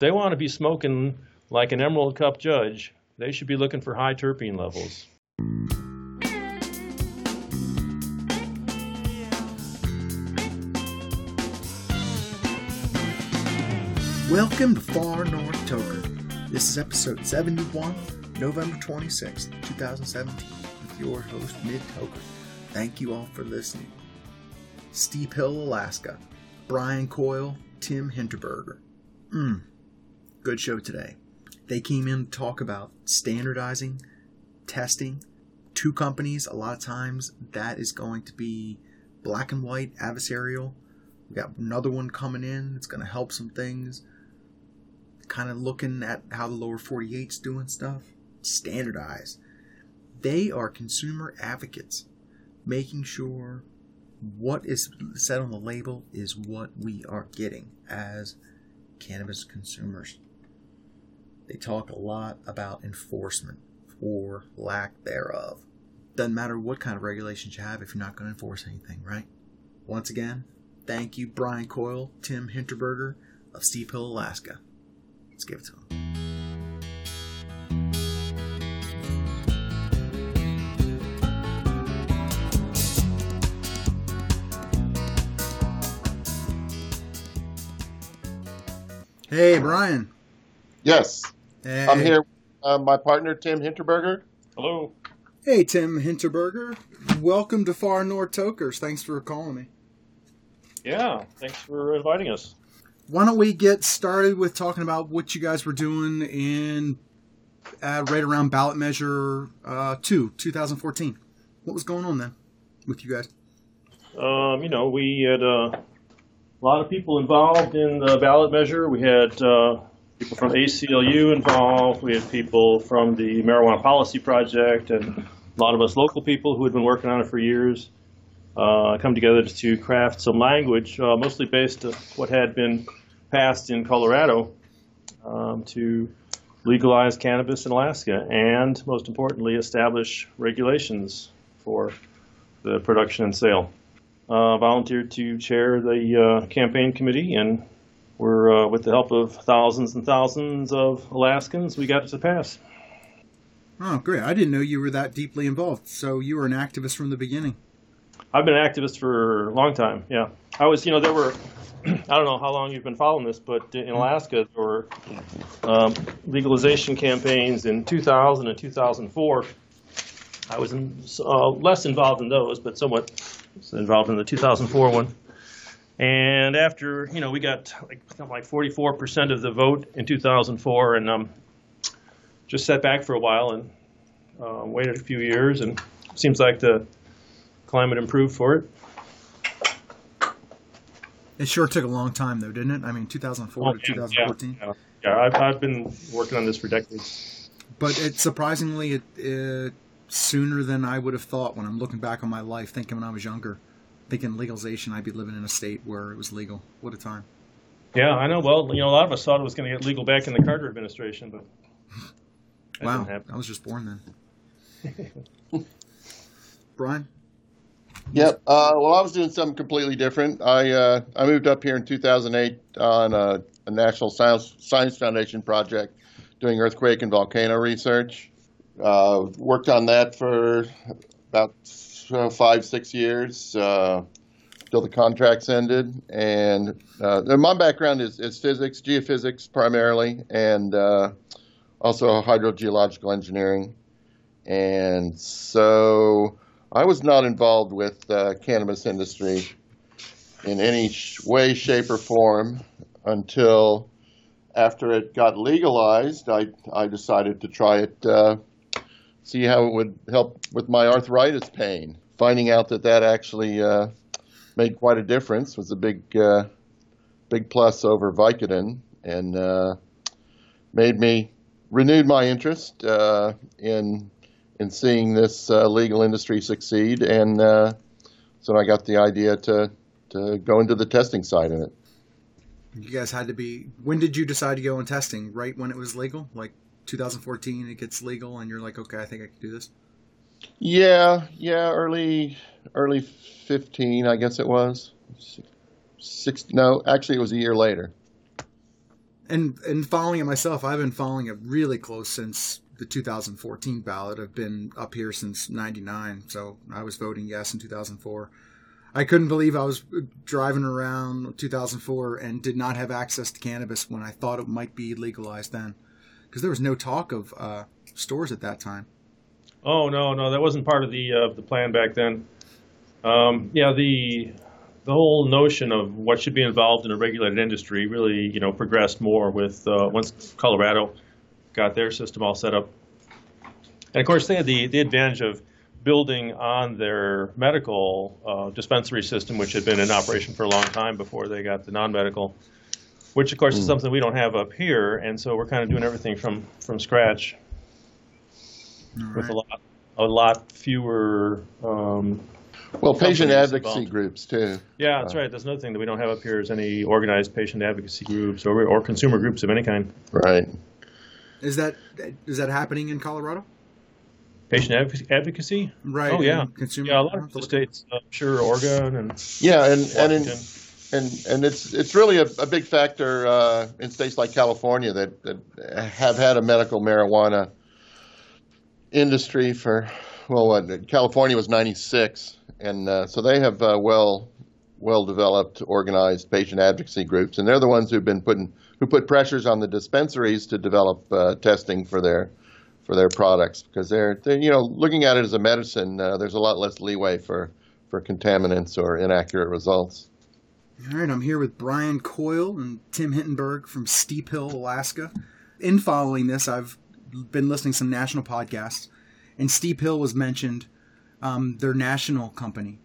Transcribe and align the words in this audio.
they 0.00 0.12
want 0.12 0.30
to 0.30 0.36
be 0.36 0.46
smoking 0.46 1.18
like 1.50 1.72
an 1.72 1.80
Emerald 1.80 2.14
Cup 2.14 2.38
judge. 2.38 2.94
They 3.18 3.32
should 3.32 3.48
be 3.48 3.56
looking 3.56 3.80
for 3.80 3.94
high 3.94 4.14
terpene 4.14 4.56
levels. 4.56 5.06
Welcome 14.30 14.74
to 14.76 14.80
Far 14.80 15.24
North 15.24 15.56
Toker. 15.66 16.48
This 16.50 16.68
is 16.68 16.78
episode 16.78 17.26
71, 17.26 17.94
November 18.38 18.76
26th, 18.76 19.50
2017, 19.62 20.48
with 20.82 21.00
your 21.00 21.22
host, 21.22 21.56
Mid 21.64 21.80
Toker. 21.98 22.20
Thank 22.70 23.00
you 23.00 23.14
all 23.14 23.26
for 23.32 23.42
listening. 23.42 23.90
Steep 24.92 25.34
Hill, 25.34 25.50
Alaska. 25.50 26.18
Brian 26.68 27.08
Coyle, 27.08 27.56
Tim 27.80 28.10
Hinterberger. 28.10 28.78
Mmm, 29.34 29.62
good 30.48 30.60
show 30.60 30.78
today. 30.78 31.14
They 31.66 31.78
came 31.78 32.08
in 32.08 32.24
to 32.24 32.30
talk 32.30 32.62
about 32.62 32.90
standardizing, 33.04 34.00
testing. 34.66 35.22
Two 35.74 35.92
companies, 35.92 36.46
a 36.46 36.56
lot 36.56 36.72
of 36.72 36.78
times 36.78 37.32
that 37.52 37.78
is 37.78 37.92
going 37.92 38.22
to 38.22 38.32
be 38.32 38.78
black 39.22 39.52
and 39.52 39.62
white 39.62 39.94
adversarial. 39.96 40.72
We 41.28 41.36
got 41.36 41.58
another 41.58 41.90
one 41.90 42.08
coming 42.08 42.44
in. 42.44 42.72
It's 42.76 42.86
going 42.86 43.02
to 43.02 43.12
help 43.12 43.30
some 43.30 43.50
things 43.50 44.06
kind 45.26 45.50
of 45.50 45.58
looking 45.58 46.02
at 46.02 46.22
how 46.30 46.48
the 46.48 46.54
lower 46.54 46.78
48's 46.78 47.38
doing 47.38 47.68
stuff. 47.68 48.04
Standardize. 48.40 49.36
They 50.22 50.50
are 50.50 50.70
consumer 50.70 51.34
advocates, 51.42 52.06
making 52.64 53.02
sure 53.02 53.64
what 54.38 54.64
is 54.64 54.88
said 55.12 55.42
on 55.42 55.50
the 55.50 55.58
label 55.58 56.04
is 56.10 56.34
what 56.34 56.70
we 56.78 57.04
are 57.06 57.26
getting 57.36 57.72
as 57.90 58.36
cannabis 58.98 59.44
consumers. 59.44 60.18
They 61.48 61.56
talk 61.56 61.88
a 61.90 61.98
lot 61.98 62.38
about 62.46 62.84
enforcement 62.84 63.58
or 64.02 64.44
lack 64.56 65.02
thereof. 65.04 65.62
Doesn't 66.14 66.34
matter 66.34 66.58
what 66.58 66.78
kind 66.78 66.94
of 66.94 67.02
regulations 67.02 67.56
you 67.56 67.64
have 67.64 67.80
if 67.80 67.94
you're 67.94 68.04
not 68.04 68.16
going 68.16 68.28
to 68.28 68.34
enforce 68.34 68.66
anything, 68.66 69.02
right? 69.02 69.24
Once 69.86 70.10
again, 70.10 70.44
thank 70.86 71.16
you, 71.16 71.26
Brian 71.26 71.66
Coyle, 71.66 72.10
Tim 72.20 72.50
Hinterberger 72.54 73.14
of 73.54 73.64
Steep 73.64 73.92
Hill, 73.92 74.04
Alaska. 74.04 74.58
Let's 75.30 75.44
give 75.44 75.60
it 75.60 75.64
to 75.66 75.72
him. 75.72 75.84
Hey, 89.30 89.58
Brian. 89.58 90.10
Yes, 90.82 91.22
Hey. 91.68 91.86
I'm 91.86 92.00
here. 92.00 92.24
Uh, 92.62 92.78
my 92.78 92.96
partner 92.96 93.34
Tim 93.34 93.60
Hinterberger. 93.60 94.22
Hello. 94.56 94.90
Hey, 95.44 95.64
Tim 95.64 96.00
Hinterberger. 96.00 96.78
Welcome 97.20 97.66
to 97.66 97.74
Far 97.74 98.04
North 98.04 98.30
Tokers. 98.30 98.78
Thanks 98.78 99.02
for 99.02 99.20
calling 99.20 99.54
me. 99.54 99.66
Yeah, 100.82 101.24
thanks 101.36 101.56
for 101.58 101.94
inviting 101.94 102.30
us. 102.30 102.54
Why 103.08 103.26
don't 103.26 103.36
we 103.36 103.52
get 103.52 103.84
started 103.84 104.38
with 104.38 104.54
talking 104.54 104.82
about 104.82 105.10
what 105.10 105.34
you 105.34 105.42
guys 105.42 105.66
were 105.66 105.74
doing 105.74 106.22
in 106.22 106.98
uh, 107.82 108.02
right 108.08 108.24
around 108.24 108.48
ballot 108.48 108.78
measure 108.78 109.50
uh, 109.62 109.96
two, 110.00 110.30
2014. 110.38 111.18
What 111.64 111.74
was 111.74 111.82
going 111.82 112.06
on 112.06 112.16
then 112.16 112.34
with 112.86 113.04
you 113.04 113.10
guys? 113.10 113.28
Um, 114.16 114.62
you 114.62 114.70
know, 114.70 114.88
we 114.88 115.20
had 115.20 115.42
uh, 115.42 115.70
a 115.76 116.62
lot 116.62 116.80
of 116.80 116.88
people 116.88 117.18
involved 117.18 117.74
in 117.74 117.98
the 117.98 118.16
ballot 118.16 118.52
measure. 118.52 118.88
We 118.88 119.02
had 119.02 119.42
uh, 119.42 119.80
people 120.18 120.36
from 120.36 120.52
ACLU 120.52 121.34
involved. 121.34 122.02
We 122.02 122.14
had 122.14 122.28
people 122.30 122.80
from 122.80 123.14
the 123.14 123.42
Marijuana 123.42 123.82
Policy 123.82 124.18
Project, 124.18 124.90
and 124.90 125.18
a 125.18 125.60
lot 125.62 125.74
of 125.74 125.80
us 125.80 125.96
local 125.96 126.22
people 126.22 126.56
who 126.56 126.64
had 126.64 126.72
been 126.72 126.82
working 126.82 127.10
on 127.10 127.20
it 127.20 127.26
for 127.26 127.38
years 127.38 127.88
uh, 128.56 128.98
come 128.98 129.14
together 129.14 129.44
to 129.44 129.78
craft 129.78 130.20
some 130.20 130.38
language, 130.38 130.98
uh, 130.98 131.16
mostly 131.16 131.46
based 131.46 131.84
on 131.84 131.92
what 132.16 132.28
had 132.28 132.54
been 132.54 132.86
passed 133.30 133.70
in 133.70 133.84
Colorado 133.84 134.52
um, 135.24 135.62
to 135.64 136.08
legalize 136.64 137.16
cannabis 137.16 137.66
in 137.66 137.72
Alaska, 137.72 138.26
and 138.30 138.84
most 138.86 139.08
importantly, 139.08 139.54
establish 139.54 140.28
regulations 140.38 141.30
for 141.58 141.92
the 142.62 142.80
production 142.80 143.26
and 143.26 143.36
sale 143.36 143.70
uh, 144.28 144.58
volunteered 144.58 145.10
to 145.12 145.38
chair 145.38 145.80
the 145.80 146.42
uh, 146.42 146.46
campaign 146.46 146.92
committee, 146.92 147.34
and 147.34 147.62
we're, 148.18 148.64
uh, 148.64 148.68
with 148.68 148.82
the 148.82 148.90
help 148.90 149.12
of 149.12 149.36
thousands 149.44 149.94
and 149.94 150.04
thousands 150.04 150.72
of 150.72 151.08
Alaskans, 151.10 151.78
we 151.78 151.86
got 151.86 152.04
it 152.04 152.08
to 152.08 152.18
pass. 152.18 152.58
Oh, 153.80 153.98
great. 153.98 154.22
I 154.22 154.34
didn't 154.34 154.50
know 154.50 154.60
you 154.60 154.80
were 154.80 154.90
that 154.90 155.14
deeply 155.14 155.46
involved. 155.46 155.86
So 155.86 156.18
you 156.18 156.36
were 156.36 156.46
an 156.46 156.52
activist 156.52 156.96
from 156.96 157.10
the 157.10 157.16
beginning. 157.16 157.56
I've 158.34 158.44
been 158.44 158.56
an 158.56 158.68
activist 158.68 158.98
for 158.98 159.48
a 159.48 159.54
long 159.54 159.72
time. 159.72 160.04
Yeah, 160.10 160.28
I 160.58 160.66
was. 160.66 160.84
You 160.84 160.92
know, 160.92 161.00
there 161.00 161.14
were. 161.14 161.32
I 161.86 161.92
don't 161.92 162.24
know 162.24 162.38
how 162.38 162.50
long 162.50 162.72
you've 162.72 162.82
been 162.82 162.96
following 162.96 163.24
this, 163.24 163.38
but 163.38 163.72
in 163.74 163.88
Alaska 163.90 164.48
there 164.54 164.64
were 164.64 164.88
um, 165.62 165.94
legalization 166.26 166.96
campaigns 166.96 167.64
in 167.64 167.84
2000 167.84 168.48
and 168.48 168.58
2004. 168.58 169.44
I 170.50 170.58
was 170.58 170.72
in, 170.72 171.04
uh, 171.20 171.48
less 171.50 171.86
involved 171.86 172.20
in 172.20 172.28
those, 172.28 172.58
but 172.58 172.76
somewhat 172.76 173.10
involved 173.72 174.10
in 174.10 174.16
the 174.16 174.24
2004 174.24 174.90
one. 174.90 175.14
And 175.98 176.54
after, 176.54 177.08
you 177.12 177.20
know, 177.20 177.30
we 177.30 177.40
got 177.40 177.72
like 177.88 178.00
something 178.16 178.28
like 178.28 178.44
44% 178.44 179.32
of 179.32 179.42
the 179.42 179.50
vote 179.50 179.90
in 179.94 180.06
2004, 180.06 180.94
and 180.94 181.10
um, 181.10 181.28
just 182.46 182.66
sat 182.66 182.82
back 182.82 183.02
for 183.02 183.14
a 183.14 183.18
while 183.18 183.50
and 183.50 183.70
uh, 184.40 184.62
waited 184.64 184.96
a 184.96 185.00
few 185.00 185.18
years, 185.18 185.60
and 185.60 185.80
seems 186.14 186.38
like 186.38 186.60
the 186.60 186.86
climate 187.66 187.98
improved 187.98 188.36
for 188.36 188.54
it. 188.54 188.70
It 191.38 191.46
sure 191.46 191.66
took 191.68 191.84
a 191.84 191.88
long 191.88 192.12
time, 192.12 192.40
though, 192.40 192.52
didn't 192.52 192.82
it? 192.82 192.84
I 192.84 192.92
mean, 192.92 193.06
2004 193.06 193.74
to 193.74 193.78
yeah, 193.78 193.94
2014. 193.94 194.58
Yeah, 194.60 194.72
yeah. 195.04 195.18
I've, 195.20 195.34
I've 195.34 195.60
been 195.60 195.92
working 196.12 196.36
on 196.36 196.46
this 196.46 196.56
for 196.56 196.68
decades. 196.68 197.50
But 197.78 197.98
it 198.00 198.18
surprisingly, 198.18 198.94
it, 198.94 199.02
it 199.16 199.72
sooner 200.08 200.64
than 200.64 200.84
I 200.84 200.98
would 200.98 201.14
have 201.14 201.22
thought 201.22 201.56
when 201.56 201.64
I'm 201.64 201.78
looking 201.78 202.00
back 202.00 202.24
on 202.24 202.30
my 202.30 202.40
life, 202.40 202.70
thinking 202.70 202.96
when 202.96 203.04
I 203.04 203.10
was 203.10 203.24
younger, 203.24 203.60
thinking 204.08 204.36
legalization, 204.36 204.92
I'd 204.92 205.04
be 205.04 205.10
living 205.10 205.36
in 205.36 205.44
a 205.44 205.48
state 205.48 205.82
where 205.84 206.12
it 206.12 206.16
was 206.16 206.32
legal. 206.32 206.62
What 206.80 206.94
a 206.94 206.96
time. 206.96 207.24
Yeah, 207.94 208.16
I 208.16 208.26
know. 208.26 208.40
Well, 208.40 208.68
you 208.72 208.80
know, 208.80 208.88
a 208.88 208.90
lot 208.90 209.06
of 209.06 209.12
us 209.12 209.24
thought 209.24 209.40
it 209.40 209.44
was 209.44 209.54
going 209.54 209.70
to 209.70 209.76
get 209.76 209.86
legal 209.86 210.04
back 210.04 210.26
in 210.26 210.34
the 210.34 210.42
Carter 210.42 210.68
administration, 210.68 211.30
but 211.30 211.44
that 212.80 212.84
wow. 212.84 213.04
didn't. 213.04 213.30
I 213.30 213.36
was 213.36 213.46
just 213.46 213.64
born 213.64 214.00
then. 215.52 215.64
Brian? 216.76 217.08
Yep. 218.12 218.42
Uh, 218.46 218.72
well, 218.76 218.94
I 218.94 219.02
was 219.02 219.12
doing 219.12 219.30
something 219.30 219.56
completely 219.56 219.96
different. 219.96 220.40
I 220.40 220.70
uh, 220.70 221.00
I 221.16 221.26
moved 221.26 221.46
up 221.46 221.62
here 221.62 221.76
in 221.76 221.84
2008 221.84 222.58
on 222.78 223.12
a, 223.12 223.42
a 223.66 223.70
National 223.70 224.10
Science, 224.10 224.54
Science 224.60 224.96
Foundation 224.96 225.42
project 225.42 225.98
doing 226.40 226.60
earthquake 226.60 227.02
and 227.02 227.10
volcano 227.10 227.56
research. 227.56 228.30
Uh, 228.82 229.26
worked 229.36 229.68
on 229.68 229.86
that 229.86 230.14
for 230.14 230.66
about 231.30 231.54
uh, 232.12 232.30
five, 232.30 232.64
six 232.64 232.94
years 232.94 233.54
uh, 233.56 234.02
till 234.70 234.80
the 234.80 234.88
contracts 234.88 235.48
ended. 235.48 236.02
And 236.08 236.82
uh, 237.00 237.22
my 237.36 237.54
background 237.54 238.00
is, 238.00 238.20
is 238.20 238.38
physics, 238.38 238.80
geophysics 238.80 239.50
primarily, 239.52 240.24
and 240.30 240.74
uh, 240.74 241.12
also 241.80 242.22
hydrogeological 242.22 243.12
engineering. 243.12 243.74
And 244.46 245.18
so 245.18 246.38
I 246.72 246.84
was 246.84 247.02
not 247.02 247.24
involved 247.24 247.72
with 247.72 248.06
the 248.06 248.38
cannabis 248.42 248.86
industry 248.86 249.42
in 250.44 250.60
any 250.60 250.94
way, 251.24 251.54
shape, 251.54 251.90
or 251.90 251.98
form 251.98 252.60
until 253.04 253.90
after 254.54 254.92
it 254.92 255.14
got 255.14 255.36
legalized. 255.36 256.28
I, 256.28 256.48
I 256.72 256.86
decided 256.86 257.40
to 257.42 257.48
try 257.48 257.78
it, 257.78 258.06
uh, 258.06 258.36
see 259.28 259.44
how 259.44 259.66
it 259.66 259.74
would 259.74 259.98
help 260.10 260.40
with 260.54 260.70
my 260.70 260.86
arthritis 260.86 261.50
pain. 261.50 261.98
Finding 262.16 262.48
out 262.48 262.68
that 262.68 262.82
that 262.84 263.02
actually 263.02 263.62
uh, 263.62 263.88
made 264.56 264.78
quite 264.78 264.96
a 264.96 265.02
difference 265.02 265.54
was 265.54 265.70
a 265.70 265.76
big, 265.76 266.16
uh, 266.16 266.44
big 267.28 267.50
plus 267.50 267.84
over 267.84 268.10
Vicodin, 268.10 268.78
and 269.04 269.36
uh, 269.36 269.76
made 270.72 270.98
me 270.98 271.30
renewed 271.70 272.06
my 272.06 272.26
interest 272.26 272.82
uh, 272.84 273.34
in 273.58 274.10
in 274.58 274.70
seeing 274.70 275.12
this 275.12 275.50
uh, 275.50 275.68
legal 275.68 276.00
industry 276.00 276.40
succeed, 276.40 277.02
and 277.02 277.38
uh, 277.38 277.74
so 278.40 278.56
I 278.56 278.64
got 278.64 278.86
the 278.86 278.96
idea 278.96 279.36
to 279.36 279.70
to 280.10 280.38
go 280.38 280.60
into 280.60 280.74
the 280.74 280.86
testing 280.86 281.22
side 281.22 281.52
of 281.52 281.60
it. 281.60 281.72
You 282.74 282.90
guys 282.90 283.10
had 283.10 283.26
to 283.26 283.34
be. 283.34 283.66
When 283.84 283.98
did 283.98 284.16
you 284.16 284.24
decide 284.24 284.56
to 284.56 284.62
go 284.62 284.80
in 284.80 284.86
testing? 284.86 285.34
Right 285.34 285.56
when 285.56 285.70
it 285.70 285.76
was 285.76 285.94
legal? 285.94 286.30
Like 286.34 286.52
2014, 286.88 287.68
it 287.68 287.78
gets 287.78 288.02
legal, 288.02 288.38
and 288.38 288.50
you're 288.50 288.60
like, 288.60 288.78
okay, 288.78 288.98
I 288.98 289.04
think 289.04 289.22
I 289.22 289.26
can 289.26 289.36
do 289.40 289.50
this? 289.50 289.70
Yeah, 290.58 291.26
yeah, 291.36 291.70
early 291.70 292.36
early 292.74 293.00
15, 293.00 294.06
I 294.06 294.16
guess 294.16 294.38
it 294.38 294.46
was. 294.46 294.92
Six, 295.98 296.46
no, 296.52 296.82
actually, 296.86 297.16
it 297.16 297.20
was 297.20 297.32
a 297.32 297.36
year 297.36 297.54
later. 297.54 297.92
And 299.28 299.58
and 299.66 299.86
following 299.86 300.20
it 300.20 300.24
myself, 300.24 300.64
I've 300.64 300.78
been 300.78 300.90
following 300.90 301.26
it 301.26 301.36
really 301.42 301.76
close 301.78 302.08
since 302.08 302.60
the 302.78 302.86
2014 302.86 303.80
ballot. 303.80 304.18
I've 304.18 304.34
been 304.34 304.72
up 304.76 304.94
here 304.94 305.12
since 305.12 305.50
'99, 305.50 306.24
so 306.28 306.56
I 306.72 306.82
was 306.82 306.96
voting 306.96 307.26
yes 307.26 307.52
in 307.52 307.60
2004. 307.60 308.30
I 308.94 309.04
couldn't 309.04 309.28
believe 309.28 309.54
I 309.54 309.64
was 309.64 309.84
driving 310.24 310.64
around 310.64 311.36
2004 311.36 312.16
and 312.16 312.42
did 312.42 312.56
not 312.56 312.76
have 312.76 312.90
access 312.90 313.30
to 313.30 313.40
cannabis 313.40 313.90
when 313.90 314.02
I 314.02 314.10
thought 314.10 314.40
it 314.40 314.48
might 314.48 314.74
be 314.74 314.94
legalized 314.94 315.52
then, 315.52 315.74
because 316.28 316.42
there 316.42 316.50
was 316.50 316.60
no 316.60 316.74
talk 316.74 317.12
of 317.12 317.34
uh, 317.36 317.64
stores 317.94 318.32
at 318.32 318.40
that 318.40 318.60
time. 318.60 318.86
Oh 319.64 319.88
no, 319.88 320.14
no, 320.14 320.30
that 320.30 320.40
wasn't 320.40 320.64
part 320.64 320.84
of 320.84 320.90
the 320.90 321.12
uh, 321.12 321.34
the 321.34 321.42
plan 321.42 321.72
back 321.72 321.94
then. 321.94 322.26
Um, 323.04 323.50
yeah, 323.52 323.72
the 323.72 324.32
the 324.84 324.92
whole 324.92 325.26
notion 325.26 325.72
of 325.72 325.96
what 325.96 326.20
should 326.20 326.34
be 326.34 326.42
involved 326.42 326.86
in 326.86 326.90
a 326.90 326.96
regulated 326.96 327.38
industry 327.38 327.86
really, 327.86 328.30
you 328.32 328.40
know, 328.40 328.52
progressed 328.52 329.00
more 329.00 329.30
with 329.30 329.66
uh, 329.68 329.88
once 329.92 330.34
Colorado 330.36 330.94
got 331.52 331.74
their 331.74 331.90
system 331.90 332.22
all 332.22 332.34
set 332.34 332.54
up, 332.54 332.70
and 333.92 334.00
of 334.00 334.06
course 334.06 334.26
they 334.26 334.36
had 334.36 334.46
the 334.46 334.66
the 334.68 334.80
advantage 334.80 335.20
of 335.20 335.42
building 335.84 336.32
on 336.34 336.76
their 336.76 337.30
medical 337.36 338.18
uh, 338.26 338.50
dispensary 338.50 339.02
system, 339.02 339.38
which 339.38 339.52
had 339.52 339.64
been 339.64 339.80
in 339.80 339.90
operation 339.90 340.34
for 340.34 340.42
a 340.42 340.48
long 340.48 340.64
time 340.64 340.96
before 340.96 341.28
they 341.28 341.42
got 341.42 341.64
the 341.64 341.72
non-medical, 341.72 342.34
which 343.14 343.32
of 343.32 343.38
course 343.38 343.56
is 343.56 343.66
something 343.66 343.90
we 343.90 344.00
don't 344.00 344.16
have 344.16 344.34
up 344.34 344.52
here, 344.52 344.96
and 344.96 345.20
so 345.20 345.34
we're 345.36 345.46
kind 345.46 345.62
of 345.62 345.70
doing 345.70 345.82
everything 345.84 346.16
from 346.16 346.44
from 346.64 346.78
scratch 346.78 347.34
All 349.00 349.12
with 349.16 349.28
a 349.28 349.32
lot 349.34 349.60
a 349.98 350.04
lot 350.04 350.52
fewer. 350.52 351.42
Um, 351.64 352.20
Well, 352.82 352.92
patient 352.92 353.30
Companies 353.30 353.34
advocacy 353.54 353.68
involved. 353.78 353.90
groups 353.90 354.26
too. 354.26 354.58
yeah, 354.78 355.00
that's 355.00 355.14
right. 355.14 355.30
That's 355.30 355.44
another 355.44 355.58
thing 355.60 355.72
that 355.72 355.78
we 355.78 355.86
don't 355.86 355.98
have 355.98 356.10
up 356.10 356.22
here 356.22 356.38
is 356.38 356.50
any 356.50 356.84
organized 356.84 357.34
patient 357.34 357.62
advocacy 357.62 358.04
groups 358.04 358.44
or 358.46 358.66
or 358.66 358.82
consumer 358.82 359.18
groups 359.18 359.42
of 359.42 359.50
any 359.50 359.62
kind. 359.62 359.92
Right. 360.12 360.46
Is 361.40 361.56
that 361.56 361.76
is 362.26 362.36
that 362.38 362.48
happening 362.50 362.88
in 362.90 363.00
Colorado? 363.00 363.44
Patient 364.50 364.72
advocacy. 364.72 365.06
advocacy? 365.10 365.72
Right. 365.84 366.12
Oh 366.12 366.20
yeah, 366.22 366.42
and 366.42 366.54
Consumer. 366.56 366.88
yeah. 366.90 367.00
A 367.00 367.02
lot 367.02 367.18
of 367.18 367.32
the 367.32 367.42
states, 367.42 367.84
uh, 367.92 367.98
sure, 368.10 368.40
Oregon 368.40 368.96
and 368.96 369.12
Yeah, 369.40 369.64
and 369.72 369.82
and 369.96 370.12
in, 370.12 370.22
Washington. 370.22 370.36
And 370.92 371.26
and 371.28 371.44
it's 371.44 371.74
it's 371.74 371.94
really 371.94 372.18
a, 372.18 372.26
a 372.38 372.46
big 372.46 372.64
factor 372.64 373.26
uh, 373.26 373.68
in 373.78 373.90
states 373.90 374.16
like 374.16 374.32
California 374.32 374.92
that, 374.92 375.22
that 375.22 375.90
have 375.92 376.16
had 376.16 376.36
a 376.36 376.42
medical 376.42 376.80
marijuana 376.80 377.50
industry 378.92 379.52
for 379.52 379.88
well, 380.28 380.48
what 380.48 380.88
California 380.88 381.36
was 381.36 381.48
ninety 381.48 381.74
six, 381.74 382.38
and 382.60 382.88
uh, 382.88 383.06
so 383.06 383.22
they 383.22 383.40
have 383.40 383.62
uh, 383.62 383.78
well 383.80 384.28
well 384.78 385.04
developed, 385.04 385.62
organized 385.66 386.30
patient 386.30 386.60
advocacy 386.60 387.04
groups, 387.04 387.38
and 387.38 387.48
they're 387.48 387.60
the 387.60 387.68
ones 387.68 387.90
who've 387.90 388.04
been 388.04 388.22
putting 388.22 388.52
who 388.78 388.86
put 388.86 389.06
pressures 389.08 389.46
on 389.46 389.60
the 389.60 389.66
dispensaries 389.66 390.46
to 390.46 390.58
develop 390.58 391.04
uh, 391.12 391.34
testing 391.36 391.84
for 391.84 392.00
their 392.00 392.30
for 392.84 392.94
their 392.94 393.08
products 393.08 393.62
because 393.62 393.88
they're, 393.88 394.18
they're 394.22 394.38
you 394.38 394.50
know 394.50 394.62
looking 394.62 395.04
at 395.04 395.16
it 395.16 395.24
as 395.24 395.32
a 395.32 395.38
medicine. 395.38 396.00
Uh, 396.00 396.16
there's 396.16 396.34
a 396.34 396.38
lot 396.38 396.58
less 396.58 396.80
leeway 396.80 397.18
for 397.18 397.50
for 397.90 398.00
contaminants 398.00 398.76
or 398.76 398.96
inaccurate 398.96 399.48
results. 399.48 400.08
All 400.86 400.96
right, 400.96 401.10
I'm 401.10 401.22
here 401.22 401.40
with 401.40 401.58
Brian 401.58 401.98
Coyle 401.98 402.56
and 402.56 402.78
Tim 402.92 403.12
Hittenberg 403.12 403.66
from 403.66 403.84
Steep 403.84 404.28
Hill, 404.28 404.52
Alaska. 404.52 405.10
In 405.58 405.80
following 405.80 406.28
this, 406.28 406.46
I've 406.46 406.78
been 407.32 407.48
listening 407.48 407.72
to 407.72 407.78
some 407.78 407.90
national 407.90 408.22
podcasts, 408.22 408.86
and 409.38 409.50
Steep 409.50 409.80
Hill 409.80 409.98
was 409.98 410.14
mentioned, 410.14 410.66
um, 411.20 411.58
their 411.58 411.74
national 411.74 412.28
company, 412.28 412.78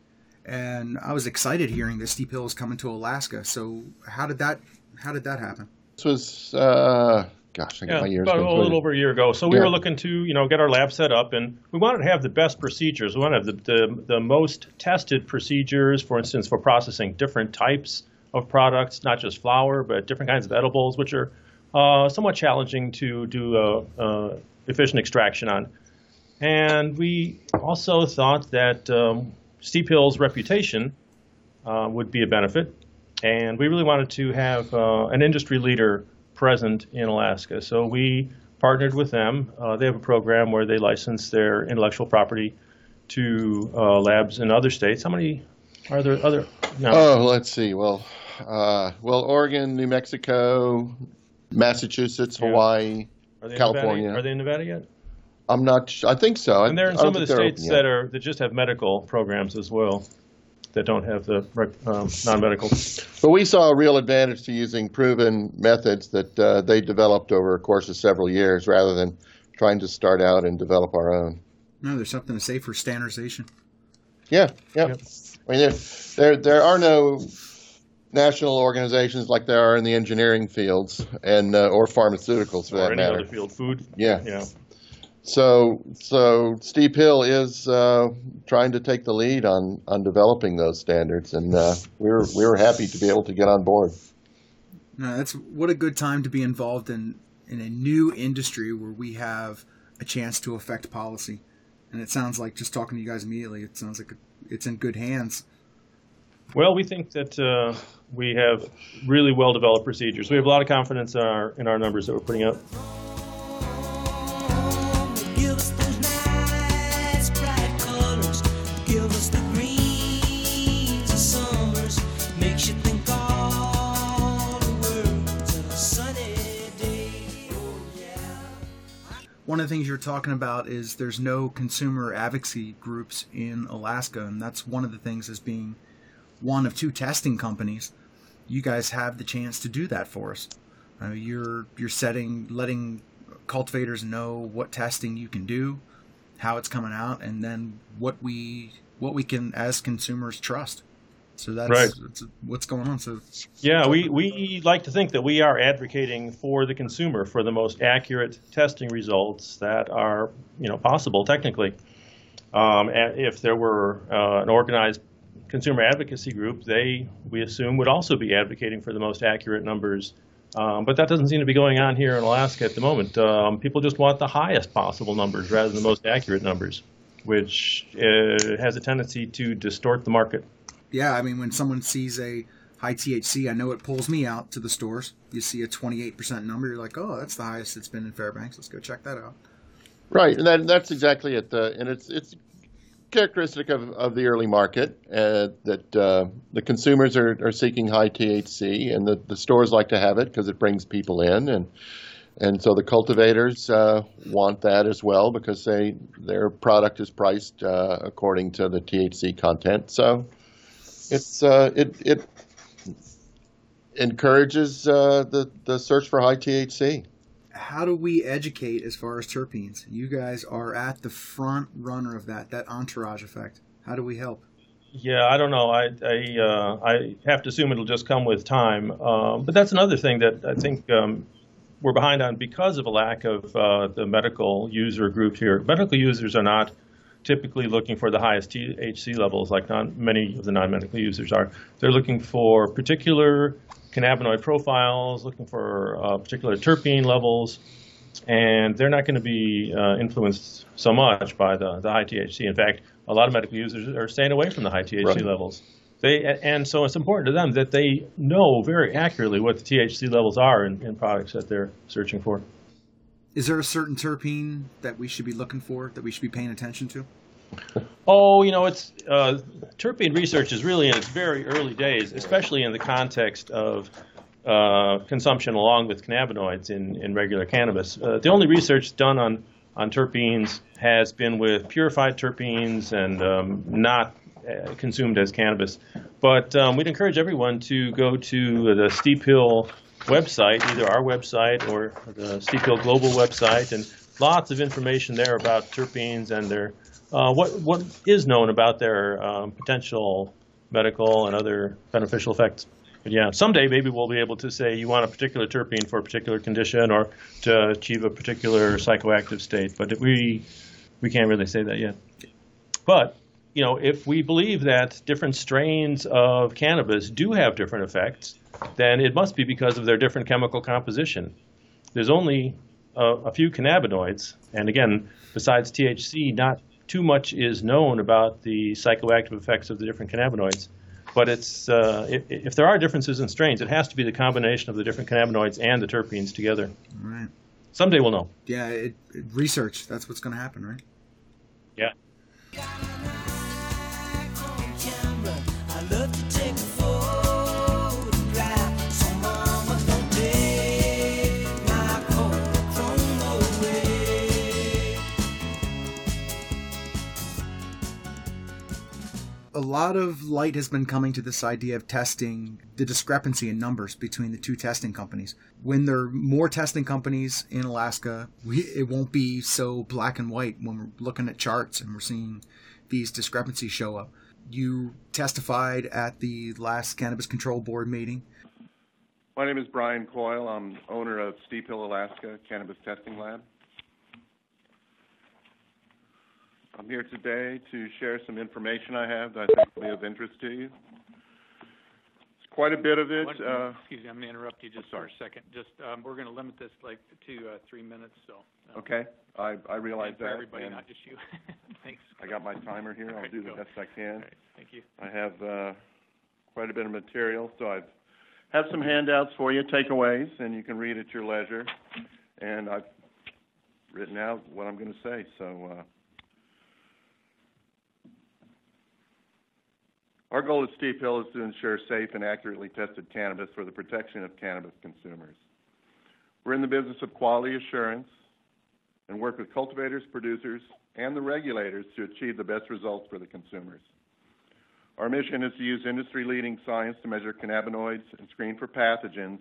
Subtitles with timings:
[0.43, 3.45] and I was excited hearing that Steep Hill is coming to Alaska.
[3.45, 4.59] So how did that
[4.99, 5.69] how did that happen?
[5.95, 9.31] This was, uh, gosh, I Yeah, my years about a little over a year ago.
[9.31, 9.63] So we Yeah.
[9.63, 12.21] were looking to, you know, get our lab set up, and we wanted to have
[12.21, 13.15] the best procedures.
[13.15, 17.53] We wanted to have the, the, the most tested procedures, for instance, for processing different
[17.53, 18.03] types
[18.33, 21.31] of products, not just flower, but different kinds of edibles, which are
[21.73, 25.69] uh, somewhat challenging to do uh, uh, efficient extraction on.
[26.41, 30.95] And we also thought that um, Steep Hill's reputation
[31.65, 32.73] uh, would be a benefit.
[33.21, 37.61] And we really wanted to have uh, an industry leader present in Alaska.
[37.61, 39.51] So we partnered with them.
[39.59, 42.55] Uh, they have a program where they license their intellectual property
[43.09, 45.03] to uh, labs in other states.
[45.03, 45.43] How many
[45.89, 46.23] are there?
[46.25, 46.47] Other?
[46.79, 46.91] No.
[46.91, 47.73] Oh, let's see.
[47.73, 48.05] Well,
[48.47, 50.95] uh, well, Oregon, New Mexico,
[51.51, 52.47] Massachusetts, Yeah.
[52.47, 53.07] Hawaii.
[53.41, 54.09] are they California.
[54.11, 54.85] Are they in Nevada yet?
[55.49, 55.93] I'm not.
[56.05, 56.63] I think so.
[56.63, 59.57] And they're in some of the states open that are that just have medical programs
[59.57, 60.07] as well,
[60.73, 61.45] that don't have the
[61.87, 62.69] um, non-medical.
[63.21, 67.55] But we saw a real advantage to using proven methods that uh, they developed over
[67.55, 69.17] a course of several years, rather than
[69.57, 71.39] trying to start out and develop our own.
[71.81, 73.45] No, there's something to say for standardization.
[74.29, 74.87] Yeah, yeah.
[74.87, 75.01] Yep.
[75.47, 75.71] I mean, there,
[76.15, 77.19] there there are no
[78.11, 82.79] national organizations like there are in the engineering fields and uh, or pharmaceuticals for or
[82.79, 83.19] that any matter.
[83.19, 83.85] other field, food.
[83.97, 84.21] Yeah.
[84.23, 84.45] Yeah.
[85.23, 88.09] So so Steep Hill is uh,
[88.45, 92.45] trying to take the lead on on developing those standards, and uh, we were we
[92.45, 93.91] were happy to be able to get on board.
[94.97, 97.15] No, that's what a good time to be involved in
[97.47, 99.63] in a new industry where we have
[99.99, 101.39] a chance to affect policy.
[101.91, 104.13] And it sounds like just talking to you guys immediately, it sounds like
[104.49, 105.45] it's in good hands.
[106.55, 107.79] Well, we think that uh,
[108.11, 108.69] we have
[109.07, 110.29] really well-developed procedures.
[110.29, 112.59] We have a lot of confidence in our in our numbers that we're putting out.
[129.63, 134.41] Of the things you're talking about is there's no consumer advocacy groups in Alaska, and
[134.41, 135.75] that's one of the things as being
[136.41, 137.93] one of two testing companies.
[138.47, 140.49] You guys have the chance to do that for us.
[141.01, 143.01] Uh, you're you're setting, letting
[143.47, 145.79] cultivators know what testing you can do,
[146.37, 150.83] how it's coming out, and then what we what we can as consumers trust.
[151.35, 151.91] So that's, Right.
[152.01, 152.99] that's what's going on.
[152.99, 153.19] So
[153.59, 157.51] Yeah, we, we like to think that we are advocating for the consumer for the
[157.51, 161.73] most accurate testing results that are you know possible technically.
[162.53, 165.01] Um, and if there were uh, an organized
[165.47, 170.13] consumer advocacy group, they we assume would also be advocating for the most accurate numbers.
[170.55, 173.17] Um, but that doesn't seem to be going on here in Alaska at the moment.
[173.17, 176.83] Um, people just want the highest possible numbers rather than the most accurate numbers,
[177.23, 180.43] which uh, has a tendency to distort the market.
[180.93, 182.45] Yeah, I mean, when someone sees a
[182.83, 183.49] high THC.
[183.49, 185.13] I know it pulls me out to the stores.
[185.31, 188.57] You see a 28% number, you're like, oh, that's the highest it's been in Fairbanks.
[188.57, 189.35] Let's go check that out.
[190.09, 191.53] Right, and that, that's exactly it.
[191.53, 192.35] Uh, and it's it's
[193.09, 198.09] characteristic of, of the early market uh, that uh, the consumers are, are seeking high
[198.09, 201.71] THC, and the, the stores like to have it because it brings people in, and
[202.41, 207.63] and so the cultivators uh, want that as well because they their product is priced
[207.63, 209.89] uh, according to the THC content.
[209.89, 210.25] So
[211.11, 212.29] it's uh, it it
[213.95, 217.05] encourages uh, the the search for high THC.
[217.51, 219.85] How do we educate as far as terpenes?
[219.89, 223.61] You guys are at the front runner of that, that entourage effect.
[223.85, 224.43] How do we help?
[224.91, 225.69] Yeah, I don't know.
[225.69, 228.91] I I, uh, I have to assume it'll just come with time.
[229.01, 231.27] Um, but that's another thing that I think um,
[231.81, 235.59] we're behind on because of a lack of uh, the medical user group here.
[235.59, 236.71] Medical users are not
[237.23, 241.51] typically looking for the highest THC levels, like not many of the non-medical users are.
[241.79, 243.57] They're looking for particular
[243.91, 247.59] cannabinoid profiles, looking for uh, particular terpene levels,
[248.27, 252.41] and they're not going to be uh, influenced so much by the, the high THC.
[252.41, 255.25] In fact, a lot of medical users are staying away from the high THC Right.
[255.25, 255.61] levels.
[256.01, 260.11] They, and so it's important to them that they know very accurately what the THC
[260.11, 262.41] levels are in, in products that they're searching for.
[263.35, 266.29] Is there a certain terpene that we should be looking for, that we should be
[266.29, 267.05] paying attention to?
[268.07, 269.39] Oh, you know, it's uh,
[269.77, 273.89] terpene research is really in its very early days, especially in the context of
[274.45, 277.97] uh, consumption along with cannabinoids in, in regular cannabis.
[277.97, 279.43] Uh, the only research done on,
[279.75, 284.15] on terpenes has been with purified terpenes and um, not
[284.47, 285.79] uh, consumed as cannabis.
[286.21, 289.69] But um, we'd encourage everyone to go to the Steep Hill
[290.05, 295.71] website, either our website or the Steep Global website, and lots of information there about
[295.71, 296.73] terpenes and their
[297.11, 300.33] uh, what what is known about their um, potential
[300.71, 302.65] medical and other beneficial effects.
[303.03, 305.99] But yeah, someday maybe we'll be able to say you want a particular terpene for
[305.99, 307.09] a particular condition or
[307.41, 309.75] to achieve a particular psychoactive state.
[309.77, 310.45] But we
[311.01, 311.95] we can't really say that yet.
[312.85, 313.17] But
[313.53, 318.39] you know, if we believe that different strains of cannabis do have different effects,
[318.75, 321.33] then it must be because of their different chemical composition.
[321.93, 322.55] There's only
[322.95, 328.73] a, a few cannabinoids, and again, besides THC, not too much is known about the
[328.73, 330.67] psychoactive effects of the different cannabinoids.
[331.15, 334.11] But it's uh, if, if there are differences in strains, it has to be the
[334.11, 336.71] combination of the different cannabinoids and the terpenes together.
[337.03, 337.27] All right.
[337.71, 338.29] Someday we'll know.
[338.45, 339.87] Yeah, it, it, research.
[339.87, 340.81] That's what's going to happen, right?
[341.77, 341.93] Yeah.
[359.55, 363.59] A lot of light has been coming to this idea of testing the discrepancy in
[363.59, 365.35] numbers between the two testing companies.
[365.61, 370.31] When there are more testing companies in Alaska, we, it won't be so black and
[370.31, 372.43] white when we're looking at charts and we're seeing
[372.89, 374.11] these discrepancies show up.
[374.49, 378.23] You testified at the last Cannabis Control Board meeting.
[379.37, 380.47] My name is Brian Coyle.
[380.47, 383.41] I'm owner of Steep Hill, Alaska Cannabis Testing Lab.
[386.77, 390.03] I'm here today to share some information I have that I think will be of
[390.03, 390.65] interest to you.
[391.61, 393.27] It's quite a bit of it.
[393.27, 395.43] Uh, Excuse me, I'm gonna interrupt you just for a second.
[395.53, 398.37] Just, um, we're gonna limit this like to, uh, three minutes, so.
[398.75, 399.05] uh, okay,
[399.37, 400.33] I, I realize that.
[400.33, 401.15] everybody, not just you.
[401.83, 402.01] Thanks.
[402.21, 403.09] I got my timer here.
[403.09, 403.55] I'll Alright, do the go.
[403.57, 404.19] best I can.
[404.21, 404.81] right, thank you.
[404.99, 405.73] I have uh,
[406.55, 407.83] quite a bit of material, so I've
[408.51, 411.65] have some handouts for you, takeaways, and you can read at your leisure.
[412.39, 412.83] And I've
[413.91, 415.25] written out what I'm going to say.
[415.39, 415.83] So
[420.33, 423.71] our goal at Steep Hill is to ensure safe and accurately tested cannabis for the
[423.71, 425.35] protection of cannabis consumers.
[426.43, 428.07] We're in the business of quality assurance
[429.07, 430.61] and work with cultivators, producers,
[430.95, 433.81] and the regulators to achieve the best results for the consumers.
[434.97, 439.39] Our mission is to use industry-leading science to measure cannabinoids and screen for pathogens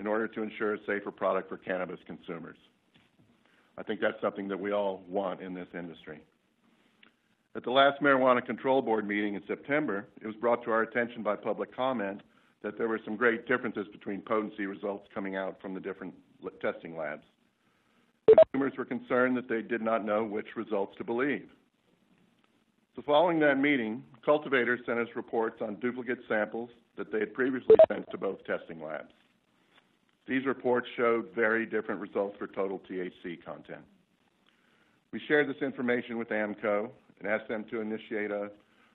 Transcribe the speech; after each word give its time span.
in 0.00 0.06
order 0.08 0.26
to 0.26 0.42
ensure 0.42 0.74
a 0.74 0.78
safer 0.86 1.12
product 1.12 1.48
for 1.48 1.56
cannabis 1.56 2.00
consumers. 2.06 2.56
I 3.78 3.84
think 3.84 4.00
that's 4.00 4.20
something 4.20 4.48
that 4.48 4.58
we 4.58 4.72
all 4.72 5.02
want 5.08 5.40
in 5.40 5.54
this 5.54 5.68
industry. 5.72 6.20
At 7.56 7.64
the 7.64 7.70
last 7.70 8.00
Marijuana 8.00 8.44
Control 8.44 8.80
Board 8.80 9.08
meeting 9.08 9.34
in 9.34 9.42
September, 9.48 10.06
it 10.22 10.26
was 10.26 10.36
brought 10.36 10.62
to 10.64 10.70
our 10.70 10.82
attention 10.82 11.22
by 11.22 11.34
public 11.34 11.74
comment 11.74 12.20
that 12.62 12.78
there 12.78 12.86
were 12.86 13.00
some 13.04 13.16
great 13.16 13.46
differences 13.48 13.88
between 13.90 14.20
potency 14.20 14.66
results 14.66 15.08
coming 15.12 15.34
out 15.34 15.60
from 15.60 15.74
the 15.74 15.80
different 15.80 16.14
testing 16.60 16.96
labs. 16.96 17.24
Consumers 18.52 18.72
were 18.78 18.84
concerned 18.84 19.36
that 19.36 19.48
they 19.48 19.62
did 19.62 19.82
not 19.82 20.04
know 20.04 20.22
which 20.22 20.46
results 20.54 20.96
to 20.98 21.04
believe. 21.04 21.48
So 22.94 23.02
following 23.02 23.40
that 23.40 23.58
meeting, 23.58 24.04
cultivators 24.24 24.80
sent 24.86 25.00
us 25.00 25.08
reports 25.16 25.60
on 25.60 25.76
duplicate 25.76 26.18
samples 26.28 26.70
that 26.96 27.10
they 27.10 27.18
had 27.18 27.34
previously 27.34 27.76
sent 27.88 28.08
to 28.10 28.18
both 28.18 28.44
testing 28.44 28.80
labs. 28.80 29.12
These 30.28 30.46
reports 30.46 30.86
showed 30.96 31.30
very 31.34 31.66
different 31.66 32.00
results 32.00 32.36
for 32.38 32.46
total 32.46 32.80
THC 32.88 33.44
content. 33.44 33.82
We 35.12 35.20
shared 35.26 35.48
this 35.48 35.60
information 35.62 36.18
with 36.18 36.28
AMCO 36.28 36.90
and 37.20 37.28
asked 37.28 37.48
them 37.48 37.64
to 37.70 37.80
initiate 37.80 38.30
a 38.30 38.50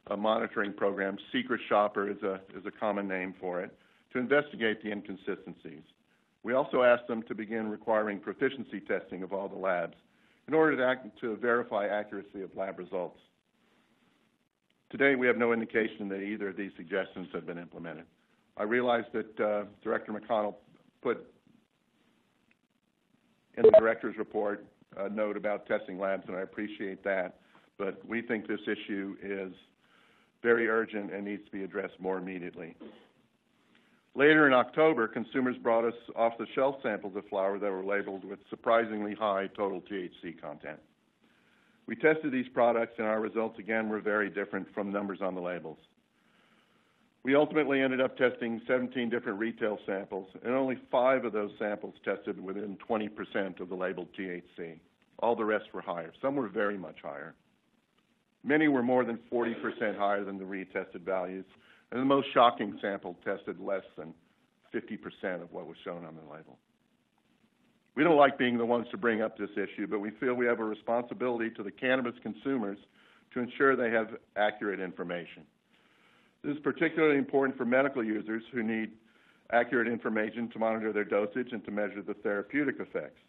uh, 0.09 0.15
monitoring 0.15 0.73
program. 0.73 1.17
Secret 1.31 1.61
Shopper 1.69 2.09
is 2.09 2.21
a, 2.23 2.35
is 2.55 2.65
a 2.65 2.71
common 2.71 3.07
name 3.07 3.33
for 3.39 3.61
it, 3.61 3.77
to 4.13 4.19
investigate 4.19 4.83
the 4.83 4.91
inconsistencies. 4.91 5.83
We 6.43 6.53
also 6.53 6.83
asked 6.83 7.07
them 7.07 7.23
to 7.23 7.35
begin 7.35 7.69
requiring 7.69 8.19
proficiency 8.19 8.79
testing 8.79 9.23
of 9.23 9.33
all 9.33 9.47
the 9.47 9.55
labs 9.55 9.95
in 10.47 10.53
order 10.53 10.77
to, 10.77 10.85
act, 10.85 11.07
to 11.21 11.35
verify 11.37 11.87
accuracy 11.87 12.43
of 12.43 12.55
lab 12.55 12.77
results. 12.77 13.19
Today, 14.91 15.15
we 15.15 15.25
have 15.25 15.37
no 15.37 15.51
indication 15.53 16.07
that 16.09 16.21
either 16.21 16.49
of 16.49 16.55
these 16.55 16.71
suggestions 16.77 17.27
have 17.33 17.47
been 17.47 17.57
implemented. 17.57 18.05
I 18.57 18.63
realize 18.63 19.03
that 19.13 19.39
uh, 19.39 19.63
Director 19.83 20.13
McConnell 20.13 20.55
put 21.01 21.25
in 23.57 23.63
the 23.63 23.71
director's 23.71 24.17
report 24.17 24.65
a 24.97 25.09
note 25.09 25.35
about 25.35 25.65
testing 25.65 25.99
labs, 25.99 26.23
and 26.27 26.37
I 26.37 26.41
appreciate 26.41 27.03
that, 27.03 27.39
but 27.77 28.05
we 28.07 28.21
think 28.21 28.47
this 28.47 28.61
issue 28.67 29.15
is 29.21 29.53
very 30.41 30.67
urgent 30.67 31.13
and 31.13 31.25
needs 31.25 31.43
to 31.45 31.51
be 31.51 31.63
addressed 31.63 31.99
more 31.99 32.17
immediately. 32.17 32.75
Later 34.13 34.47
in 34.47 34.53
October, 34.53 35.07
consumers 35.07 35.57
brought 35.57 35.83
us 35.83 35.93
off-the-shelf 36.15 36.75
samples 36.81 37.15
of 37.17 37.27
flower 37.27 37.59
that 37.59 37.71
were 37.71 37.83
labeled 37.83 38.23
with 38.23 38.39
surprisingly 38.49 39.13
high 39.13 39.47
total 39.47 39.81
THC 39.81 40.39
content. 40.41 40.79
We 41.87 41.95
tested 41.95 42.31
these 42.31 42.47
products, 42.53 42.93
and 42.97 43.07
our 43.07 43.19
results 43.19 43.59
again 43.59 43.89
were 43.89 43.99
very 43.99 44.29
different 44.29 44.73
from 44.73 44.91
numbers 44.91 45.19
on 45.21 45.35
the 45.35 45.41
labels. 45.41 45.77
We 47.23 47.35
ultimately 47.35 47.81
ended 47.81 47.99
up 48.01 48.17
testing 48.17 48.61
17 48.67 49.09
different 49.09 49.39
retail 49.39 49.79
samples, 49.85 50.27
and 50.43 50.53
only 50.53 50.77
five 50.91 51.25
of 51.25 51.33
those 51.33 51.51
samples 51.59 51.95
tested 52.05 52.39
within 52.39 52.77
20% 52.87 53.59
of 53.59 53.67
the 53.67 53.75
labeled 53.75 54.07
THC. 54.17 54.79
All 55.19 55.35
the 55.35 55.43
rest 55.43 55.65
were 55.73 55.81
higher. 55.81 56.13
Some 56.21 56.35
were 56.35 56.47
very 56.47 56.77
much 56.77 56.97
higher. 57.03 57.35
Many 58.45 58.67
were 58.67 58.83
more 58.83 59.03
than 59.03 59.17
40% 59.33 59.97
higher 59.97 60.23
than 60.23 60.37
the 60.37 60.45
retested 60.45 61.01
values, 61.01 61.45
and 61.91 61.99
the 61.99 62.05
most 62.05 62.27
shocking 62.31 62.77
sample 62.79 63.17
tested 63.25 63.59
less 63.59 63.83
than 63.97 64.13
50% 64.71 65.41
of 65.41 65.51
what 65.51 65.65
was 65.65 65.77
shown 65.83 66.05
on 66.05 66.15
the 66.15 66.31
label. 66.31 66.59
We 67.95 68.03
don't 68.03 68.17
like 68.17 68.37
being 68.37 68.57
the 68.57 68.65
ones 68.65 68.85
to 68.91 68.97
bring 68.97 69.21
up 69.23 69.35
this 69.35 69.49
issue, 69.53 69.87
but 69.87 69.99
we 69.99 70.11
feel 70.19 70.35
we 70.35 70.45
have 70.45 70.59
a 70.59 70.65
responsibility 70.65 71.49
to 71.51 71.63
the 71.63 71.71
cannabis 71.71 72.13
consumers 72.21 72.77
to 73.33 73.39
ensure 73.39 73.75
they 73.75 73.89
have 73.89 74.09
accurate 74.35 74.79
information. 74.79 75.43
This 76.43 76.55
is 76.55 76.61
particularly 76.61 77.17
important 77.17 77.57
for 77.57 77.65
medical 77.65 78.03
users 78.03 78.43
who 78.53 78.61
need 78.61 78.91
accurate 79.51 79.87
information 79.87 80.49
to 80.49 80.59
monitor 80.59 80.93
their 80.93 81.03
dosage 81.03 81.51
and 81.51 81.63
to 81.65 81.71
measure 81.71 82.03
the 82.03 82.13
therapeutic 82.13 82.75
effects. 82.79 83.21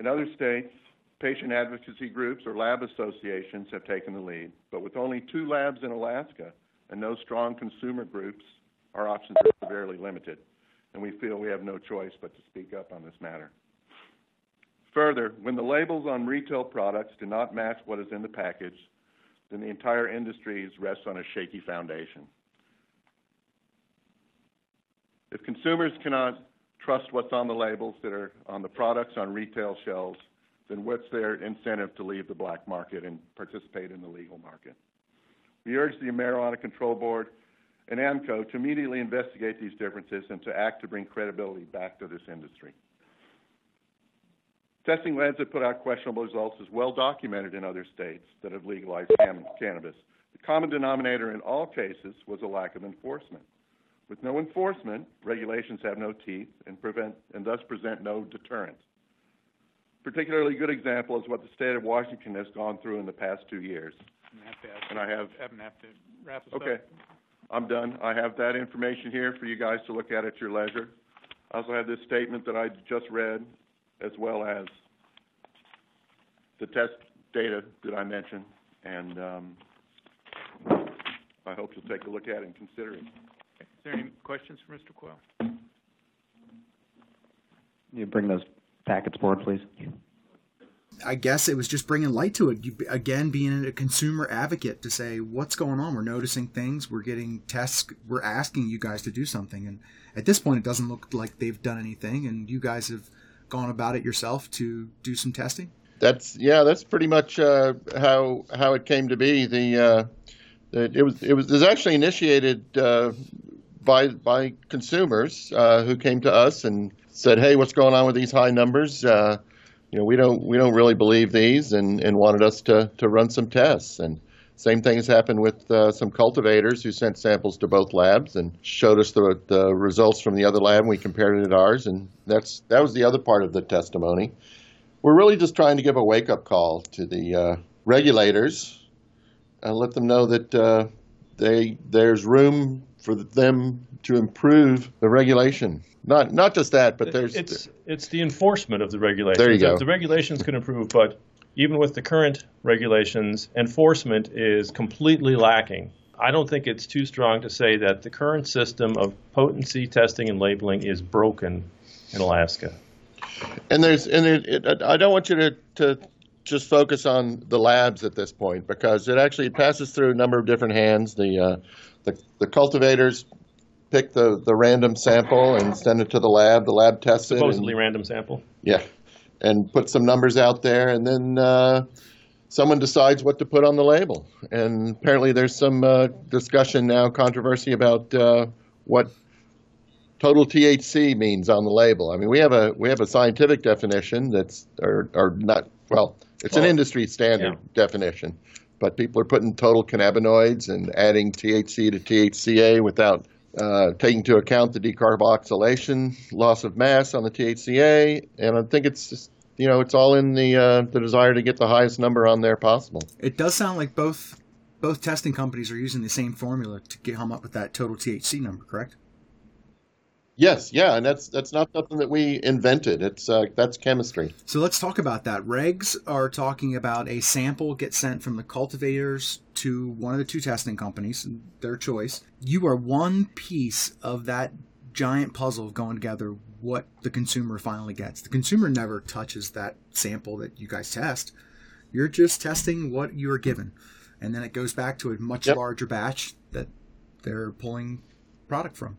In 0.00 0.06
other 0.06 0.26
states, 0.34 0.72
patient 1.20 1.52
advocacy 1.52 2.08
groups 2.08 2.44
or 2.46 2.56
lab 2.56 2.82
associations 2.82 3.68
have 3.72 3.84
taken 3.84 4.12
the 4.12 4.20
lead, 4.20 4.52
but 4.70 4.82
with 4.82 4.96
only 4.96 5.24
two 5.32 5.48
labs 5.48 5.78
in 5.82 5.90
Alaska 5.90 6.52
and 6.90 7.00
no 7.00 7.16
strong 7.24 7.54
consumer 7.54 8.04
groups, 8.04 8.44
our 8.94 9.08
options 9.08 9.36
are 9.44 9.66
severely 9.66 9.96
limited, 9.96 10.38
and 10.94 11.02
we 11.02 11.12
feel 11.18 11.36
we 11.36 11.48
have 11.48 11.62
no 11.62 11.78
choice 11.78 12.12
but 12.20 12.34
to 12.34 12.42
speak 12.50 12.74
up 12.74 12.92
on 12.92 13.02
this 13.02 13.14
matter. 13.20 13.50
Further, 14.94 15.34
when 15.42 15.56
the 15.56 15.62
labels 15.62 16.06
on 16.08 16.26
retail 16.26 16.64
products 16.64 17.12
do 17.20 17.26
not 17.26 17.54
match 17.54 17.78
what 17.84 17.98
is 17.98 18.06
in 18.12 18.22
the 18.22 18.28
package, 18.28 18.78
then 19.50 19.60
the 19.60 19.66
entire 19.66 20.08
industry 20.08 20.70
rests 20.78 21.04
on 21.06 21.18
a 21.18 21.22
shaky 21.34 21.60
foundation. 21.66 22.26
If 25.32 25.42
consumers 25.42 25.92
cannot 26.02 26.46
trust 26.82 27.12
what's 27.12 27.32
on 27.32 27.46
the 27.46 27.54
labels 27.54 27.94
that 28.02 28.12
are 28.12 28.32
on 28.46 28.62
the 28.62 28.68
products 28.68 29.14
on 29.16 29.34
retail 29.34 29.76
shelves, 29.84 30.18
then 30.68 30.84
what's 30.84 31.08
their 31.12 31.34
incentive 31.34 31.94
to 31.96 32.02
leave 32.02 32.28
the 32.28 32.34
black 32.34 32.66
market 32.66 33.04
and 33.04 33.18
participate 33.36 33.90
in 33.90 34.00
the 34.00 34.08
legal 34.08 34.38
market? 34.38 34.74
We 35.64 35.76
urge 35.76 35.98
the 36.00 36.06
Marijuana 36.06 36.60
Control 36.60 36.94
Board 36.94 37.28
and 37.88 38.00
AMCO 38.00 38.50
to 38.50 38.56
immediately 38.56 39.00
investigate 39.00 39.60
these 39.60 39.72
differences 39.78 40.24
and 40.30 40.42
to 40.42 40.56
act 40.56 40.80
to 40.82 40.88
bring 40.88 41.04
credibility 41.04 41.64
back 41.64 41.98
to 42.00 42.06
this 42.06 42.22
industry. 42.30 42.72
Testing 44.84 45.16
labs 45.16 45.36
that 45.38 45.50
put 45.50 45.62
out 45.62 45.82
questionable 45.82 46.22
results 46.22 46.60
is 46.60 46.68
well 46.70 46.92
documented 46.92 47.54
in 47.54 47.64
other 47.64 47.84
states 47.94 48.24
that 48.42 48.52
have 48.52 48.64
legalized 48.64 49.10
cannabis. 49.58 49.94
The 50.32 50.38
common 50.46 50.70
denominator 50.70 51.32
in 51.32 51.40
all 51.40 51.66
cases 51.66 52.14
was 52.26 52.40
a 52.42 52.46
lack 52.46 52.76
of 52.76 52.84
enforcement. 52.84 53.42
With 54.08 54.22
no 54.22 54.38
enforcement, 54.38 55.06
regulations 55.24 55.80
have 55.82 55.98
no 55.98 56.12
teeth 56.12 56.48
and 56.68 56.80
prevent 56.80 57.14
and 57.34 57.44
thus 57.44 57.58
present 57.66 58.02
no 58.02 58.22
deterrent. 58.24 58.76
Particularly 60.06 60.54
good 60.54 60.70
example 60.70 61.20
is 61.20 61.28
what 61.28 61.42
the 61.42 61.48
state 61.56 61.74
of 61.74 61.82
Washington 61.82 62.36
has 62.36 62.46
gone 62.54 62.78
through 62.80 63.00
in 63.00 63.06
the 63.06 63.12
past 63.12 63.42
two 63.50 63.60
years. 63.60 63.92
I'm 64.30 64.38
gonna 64.38 64.50
have 64.52 64.62
to 64.62 64.68
ask. 64.70 64.90
And 64.90 65.00
I 65.00 65.10
have- 65.10 65.32
I'm 65.42 65.50
gonna 65.50 65.64
have 65.64 65.80
to 65.80 65.88
wrap 66.22 66.44
this 66.44 66.54
up. 66.54 66.62
Okay, 66.62 66.80
I'm 67.50 67.66
done. 67.66 67.98
I 68.00 68.14
have 68.14 68.36
that 68.36 68.54
information 68.54 69.10
here 69.10 69.34
for 69.34 69.46
you 69.46 69.56
guys 69.56 69.84
to 69.86 69.92
look 69.92 70.12
at 70.12 70.24
at 70.24 70.40
your 70.40 70.52
leisure. 70.52 70.90
I 71.50 71.56
also 71.56 71.72
have 71.72 71.88
this 71.88 72.00
statement 72.02 72.44
that 72.44 72.54
I 72.54 72.68
just 72.68 73.10
read, 73.10 73.44
as 74.00 74.16
well 74.16 74.44
as 74.44 74.66
the 76.58 76.68
test 76.68 76.94
data 77.32 77.64
that 77.82 77.96
I 77.96 78.04
mentioned, 78.04 78.44
and, 78.84 79.18
um, 79.18 79.56
I 81.46 81.54
hope 81.54 81.74
you'll 81.74 81.88
take 81.88 82.06
a 82.06 82.10
look 82.10 82.28
at 82.28 82.42
it 82.42 82.44
and 82.44 82.54
consider 82.54 82.94
it. 82.94 83.02
Is 83.60 83.66
there 83.82 83.94
any 83.94 84.10
questions 84.22 84.60
for 84.60 84.78
Mr. 84.78 84.94
Coyle? 84.94 85.20
You 87.92 88.06
bring 88.06 88.28
those 88.28 88.44
packets 88.86 89.18
forward, 89.18 89.40
please. 89.40 89.60
I 91.04 91.14
guess 91.14 91.48
it 91.48 91.56
was 91.56 91.68
just 91.68 91.86
bringing 91.86 92.10
light 92.10 92.34
to 92.34 92.48
it. 92.48 92.64
You, 92.64 92.74
again, 92.88 93.30
being 93.30 93.66
a 93.66 93.72
consumer 93.72 94.26
advocate 94.30 94.80
to 94.82 94.90
say 94.90 95.20
what's 95.20 95.54
going 95.54 95.78
on. 95.78 95.94
We're 95.94 96.02
noticing 96.02 96.46
things. 96.46 96.90
We're 96.90 97.02
getting 97.02 97.40
tests. 97.40 97.86
We're 98.08 98.22
asking 98.22 98.68
you 98.68 98.78
guys 98.78 99.02
to 99.02 99.10
do 99.10 99.26
something. 99.26 99.66
And 99.66 99.80
at 100.16 100.24
this 100.24 100.38
point, 100.38 100.58
it 100.58 100.64
doesn't 100.64 100.88
look 100.88 101.12
like 101.12 101.38
they've 101.38 101.60
done 101.60 101.78
anything. 101.78 102.26
And 102.26 102.48
you 102.48 102.60
guys 102.60 102.88
have 102.88 103.10
gone 103.48 103.68
about 103.68 103.94
it 103.96 104.04
yourself 104.04 104.50
to 104.52 104.88
do 105.02 105.14
some 105.14 105.32
testing. 105.32 105.70
That's 105.98 106.36
yeah, 106.36 106.62
that's 106.62 106.84
pretty 106.84 107.06
much 107.06 107.38
uh, 107.38 107.74
how 107.96 108.44
how 108.54 108.74
it 108.74 108.84
came 108.84 109.08
to 109.08 109.16
be. 109.16 109.46
The, 109.46 109.84
uh, 109.84 110.04
the 110.70 110.90
it 110.94 111.02
was 111.02 111.22
it 111.22 111.32
was, 111.34 111.50
it 111.50 111.52
was 111.52 111.62
actually 111.62 111.94
initiated 111.94 112.64
uh, 112.76 113.12
by 113.86 114.08
by 114.08 114.52
consumers 114.68 115.50
uh, 115.56 115.84
who 115.84 115.96
came 115.96 116.20
to 116.20 116.32
us 116.32 116.64
and 116.64 116.92
said, 117.08 117.38
"Hey, 117.38 117.56
what's 117.56 117.72
going 117.72 117.94
on 117.94 118.04
with 118.04 118.14
these 118.14 118.30
high 118.32 118.50
numbers? 118.50 119.02
Uh, 119.02 119.38
you 119.90 119.98
know, 119.98 120.04
we 120.04 120.16
don't 120.16 120.46
we 120.46 120.58
don't 120.58 120.74
really 120.74 120.94
believe 120.94 121.32
these," 121.32 121.72
and, 121.72 122.02
and 122.02 122.18
wanted 122.18 122.42
us 122.42 122.60
to 122.62 122.90
to 122.98 123.08
run 123.08 123.30
some 123.30 123.48
tests. 123.48 123.98
And 123.98 124.20
same 124.56 124.82
thing 124.82 124.96
has 124.96 125.06
happened 125.06 125.40
with 125.40 125.70
uh, 125.70 125.92
some 125.92 126.10
cultivators 126.10 126.82
who 126.82 126.92
sent 126.92 127.18
samples 127.18 127.56
to 127.58 127.68
both 127.68 127.94
labs 127.94 128.36
and 128.36 128.58
showed 128.60 128.98
us 128.98 129.12
the 129.12 129.40
the 129.46 129.74
results 129.74 130.20
from 130.20 130.34
the 130.34 130.44
other 130.44 130.58
lab. 130.58 130.80
and 130.80 130.88
We 130.88 130.98
compared 130.98 131.38
it 131.42 131.48
to 131.48 131.56
ours, 131.56 131.86
and 131.86 132.10
that's 132.26 132.60
that 132.68 132.82
was 132.82 132.92
the 132.92 133.04
other 133.04 133.18
part 133.18 133.44
of 133.44 133.54
the 133.54 133.62
testimony 133.62 134.32
we're 135.06 135.16
really 135.16 135.36
just 135.36 135.54
trying 135.54 135.76
to 135.76 135.84
give 135.84 135.96
a 135.96 136.02
wake 136.02 136.28
up 136.28 136.44
call 136.44 136.80
to 136.80 137.06
the 137.06 137.32
uh, 137.32 137.56
regulators 137.84 138.84
and 139.62 139.76
let 139.76 139.92
them 139.92 140.06
know 140.08 140.26
that 140.26 140.52
uh, 140.52 140.88
they 141.36 141.78
there's 141.88 142.26
room 142.26 142.82
for 143.06 143.14
them 143.14 143.86
to 144.02 144.16
improve 144.16 144.90
the 144.98 145.08
regulation. 145.08 145.80
Not 146.04 146.32
not 146.32 146.54
just 146.54 146.72
that, 146.72 146.98
but 146.98 147.12
there's 147.12 147.36
It's, 147.36 147.68
it's 147.86 148.08
the 148.08 148.20
enforcement 148.20 148.82
of 148.82 148.90
the 148.90 148.98
regulations. 148.98 149.38
There 149.38 149.52
you 149.52 149.60
go. 149.60 149.78
The- 149.78 149.86
regulations 149.86 150.42
can 150.42 150.56
improve, 150.56 150.88
but 150.88 151.20
even 151.54 151.78
with 151.78 151.94
the 151.94 152.02
current 152.02 152.44
regulations, 152.64 153.48
enforcement 153.54 154.30
is 154.32 154.72
completely 154.72 155.36
lacking. 155.36 155.92
I 156.18 156.32
don't 156.32 156.50
think 156.50 156.66
it's 156.66 156.86
too 156.86 157.06
strong 157.06 157.42
to 157.42 157.50
say 157.50 157.76
that 157.76 158.02
the 158.02 158.10
current 158.10 158.48
system 158.48 158.96
of 158.96 159.14
potency 159.32 159.86
testing 159.86 160.28
and 160.28 160.40
labeling 160.40 160.82
is 160.82 161.00
broken 161.00 161.62
in 162.12 162.20
Alaska. 162.20 162.74
and 163.70 163.84
there's 163.84 164.08
and 164.08 164.26
it, 164.26 164.46
it, 164.46 164.82
I 164.82 164.96
don't 164.96 165.12
want 165.12 165.28
you 165.28 165.36
to, 165.36 165.56
to 165.76 165.98
just 166.42 166.68
focus 166.68 167.06
on 167.06 167.44
the 167.48 167.58
labs 167.58 168.02
at 168.02 168.16
this 168.16 168.32
point 168.32 168.66
because 168.66 169.06
it 169.08 169.18
actually 169.18 169.50
passes 169.50 169.92
through 169.92 170.10
a 170.10 170.14
number 170.14 170.38
of 170.38 170.46
different 170.46 170.74
hands. 170.74 171.14
The 171.14 171.38
uh, 171.38 171.56
the, 172.06 172.18
the 172.38 172.46
cultivators 172.46 173.26
pick 173.90 174.12
the, 174.14 174.40
the 174.44 174.54
random 174.54 174.96
sample 174.96 175.56
and 175.56 175.76
send 175.76 176.00
it 176.00 176.10
to 176.10 176.18
the 176.18 176.28
lab. 176.28 176.64
The 176.64 176.72
lab 176.72 177.02
tests 177.02 177.30
it. 177.30 177.34
and- 177.34 177.40
Supposedly 177.40 177.74
random 177.74 178.04
sample. 178.04 178.42
Yeah, 178.62 178.82
and 179.40 179.70
put 179.70 179.90
some 179.90 180.04
numbers 180.04 180.36
out 180.36 180.62
there, 180.62 180.88
and 180.88 181.06
then 181.06 181.38
uh, 181.38 181.84
someone 182.48 182.78
decides 182.78 183.22
what 183.22 183.38
to 183.40 183.44
put 183.44 183.64
on 183.64 183.76
the 183.76 183.84
label. 183.84 184.26
And 184.50 184.90
apparently, 184.90 185.32
there's 185.32 185.54
some 185.54 185.84
uh, 185.84 186.08
discussion 186.28 186.86
now, 186.86 187.10
controversy 187.10 187.72
about 187.72 188.14
uh, 188.14 188.46
what 188.84 189.10
total 190.18 190.46
THC 190.46 191.16
means 191.16 191.48
on 191.48 191.64
the 191.64 191.70
label. 191.70 192.10
I 192.10 192.16
mean, 192.16 192.28
we 192.28 192.38
have 192.38 192.52
a 192.52 192.72
we 192.76 192.88
have 192.88 193.00
a 193.00 193.06
scientific 193.06 193.62
definition 193.62 194.30
that's 194.30 194.66
or, 194.80 195.10
or 195.14 195.36
not. 195.36 195.68
Well, 195.90 196.16
it's 196.42 196.56
an 196.56 196.64
industry 196.64 197.06
standard 197.06 197.52
yeah. 197.52 197.68
definition, 197.74 198.36
but 198.78 198.96
people 198.96 199.20
are 199.20 199.24
putting 199.24 199.54
total 199.54 199.84
cannabinoids 199.84 200.68
and 200.68 200.94
adding 200.94 201.32
THC 201.32 201.92
to 201.92 202.00
THCA 202.00 202.82
without 202.82 203.26
uh, 203.58 203.92
taking 203.98 204.18
into 204.18 204.36
account 204.36 204.72
the 204.72 204.80
decarboxylation, 204.80 206.14
loss 206.32 206.64
of 206.64 206.76
mass 206.76 207.14
on 207.14 207.22
the 207.22 207.30
THCA, 207.30 208.28
and 208.38 208.58
I 208.58 208.62
think 208.62 208.86
it's 208.86 209.08
just 209.08 209.30
you 209.56 209.66
know 209.66 209.80
it's 209.80 209.94
all 209.94 210.14
in 210.14 210.34
the 210.34 210.56
uh, 210.56 210.82
the 210.82 211.00
desire 211.00 211.32
to 211.34 211.42
get 211.42 211.56
the 211.56 211.66
highest 211.66 211.98
number 211.98 212.26
on 212.26 212.40
there 212.40 212.56
possible. 212.56 213.02
It 213.18 213.36
does 213.36 213.54
sound 213.54 213.78
like 213.78 213.94
both 213.94 214.40
both 214.80 215.00
testing 215.00 215.32
companies 215.32 215.70
are 215.70 215.76
using 215.76 216.02
the 216.02 216.08
same 216.08 216.32
formula 216.32 216.80
to 216.80 216.98
get 216.98 217.16
come 217.16 217.32
up 217.32 217.42
with 217.42 217.52
that 217.52 217.72
total 217.72 217.96
THC 217.96 218.40
number, 218.40 218.64
correct? 218.64 218.96
Yes, 220.38 220.70
yeah, 220.70 220.96
and 220.96 221.06
that's 221.06 221.28
that's 221.28 221.52
not 221.52 221.70
something 221.72 221.96
that 221.96 222.10
we 222.10 222.40
invented. 222.42 223.02
It's 223.02 223.28
uh, 223.28 223.46
that's 223.56 223.78
chemistry. 223.78 224.34
So 224.44 224.60
let's 224.60 224.78
talk 224.78 224.98
about 224.98 225.24
that. 225.24 225.40
Regs 225.42 225.96
are 226.06 226.28
talking 226.28 226.76
about 226.76 227.08
a 227.08 227.20
sample 227.20 227.74
gets 227.74 227.96
sent 227.96 228.22
from 228.22 228.36
the 228.36 228.42
cultivators 228.42 229.40
to 229.54 229.88
one 229.92 230.12
of 230.12 230.18
the 230.18 230.26
two 230.26 230.40
testing 230.42 230.76
companies, 230.76 231.26
their 231.60 231.78
choice. 231.78 232.20
You 232.40 232.66
are 232.66 232.76
one 232.76 233.26
piece 233.34 233.92
of 234.02 234.26
that 234.26 234.52
giant 234.92 235.32
puzzle 235.32 235.70
going 235.70 235.96
together 235.96 236.36
what 236.60 236.86
the 237.02 237.10
consumer 237.10 237.58
finally 237.58 237.94
gets. 237.94 238.20
The 238.20 238.28
consumer 238.28 238.68
never 238.68 239.00
touches 239.00 239.50
that 239.52 239.76
sample 239.90 240.36
that 240.38 240.60
you 240.60 240.68
guys 240.68 240.90
test. 240.90 241.32
You're 241.92 242.08
just 242.08 242.42
testing 242.42 242.90
what 242.90 243.14
you 243.14 243.30
are 243.30 243.38
given. 243.38 243.72
And 244.20 244.34
then 244.34 244.42
it 244.42 244.52
goes 244.52 244.74
back 244.74 244.98
to 244.98 245.12
a 245.12 245.18
much 245.18 245.46
Yep. 245.46 245.56
larger 245.56 245.86
batch 245.86 246.34
that 246.52 246.68
they're 247.22 247.52
pulling 247.52 248.02
product 248.48 248.76
from. 248.76 248.98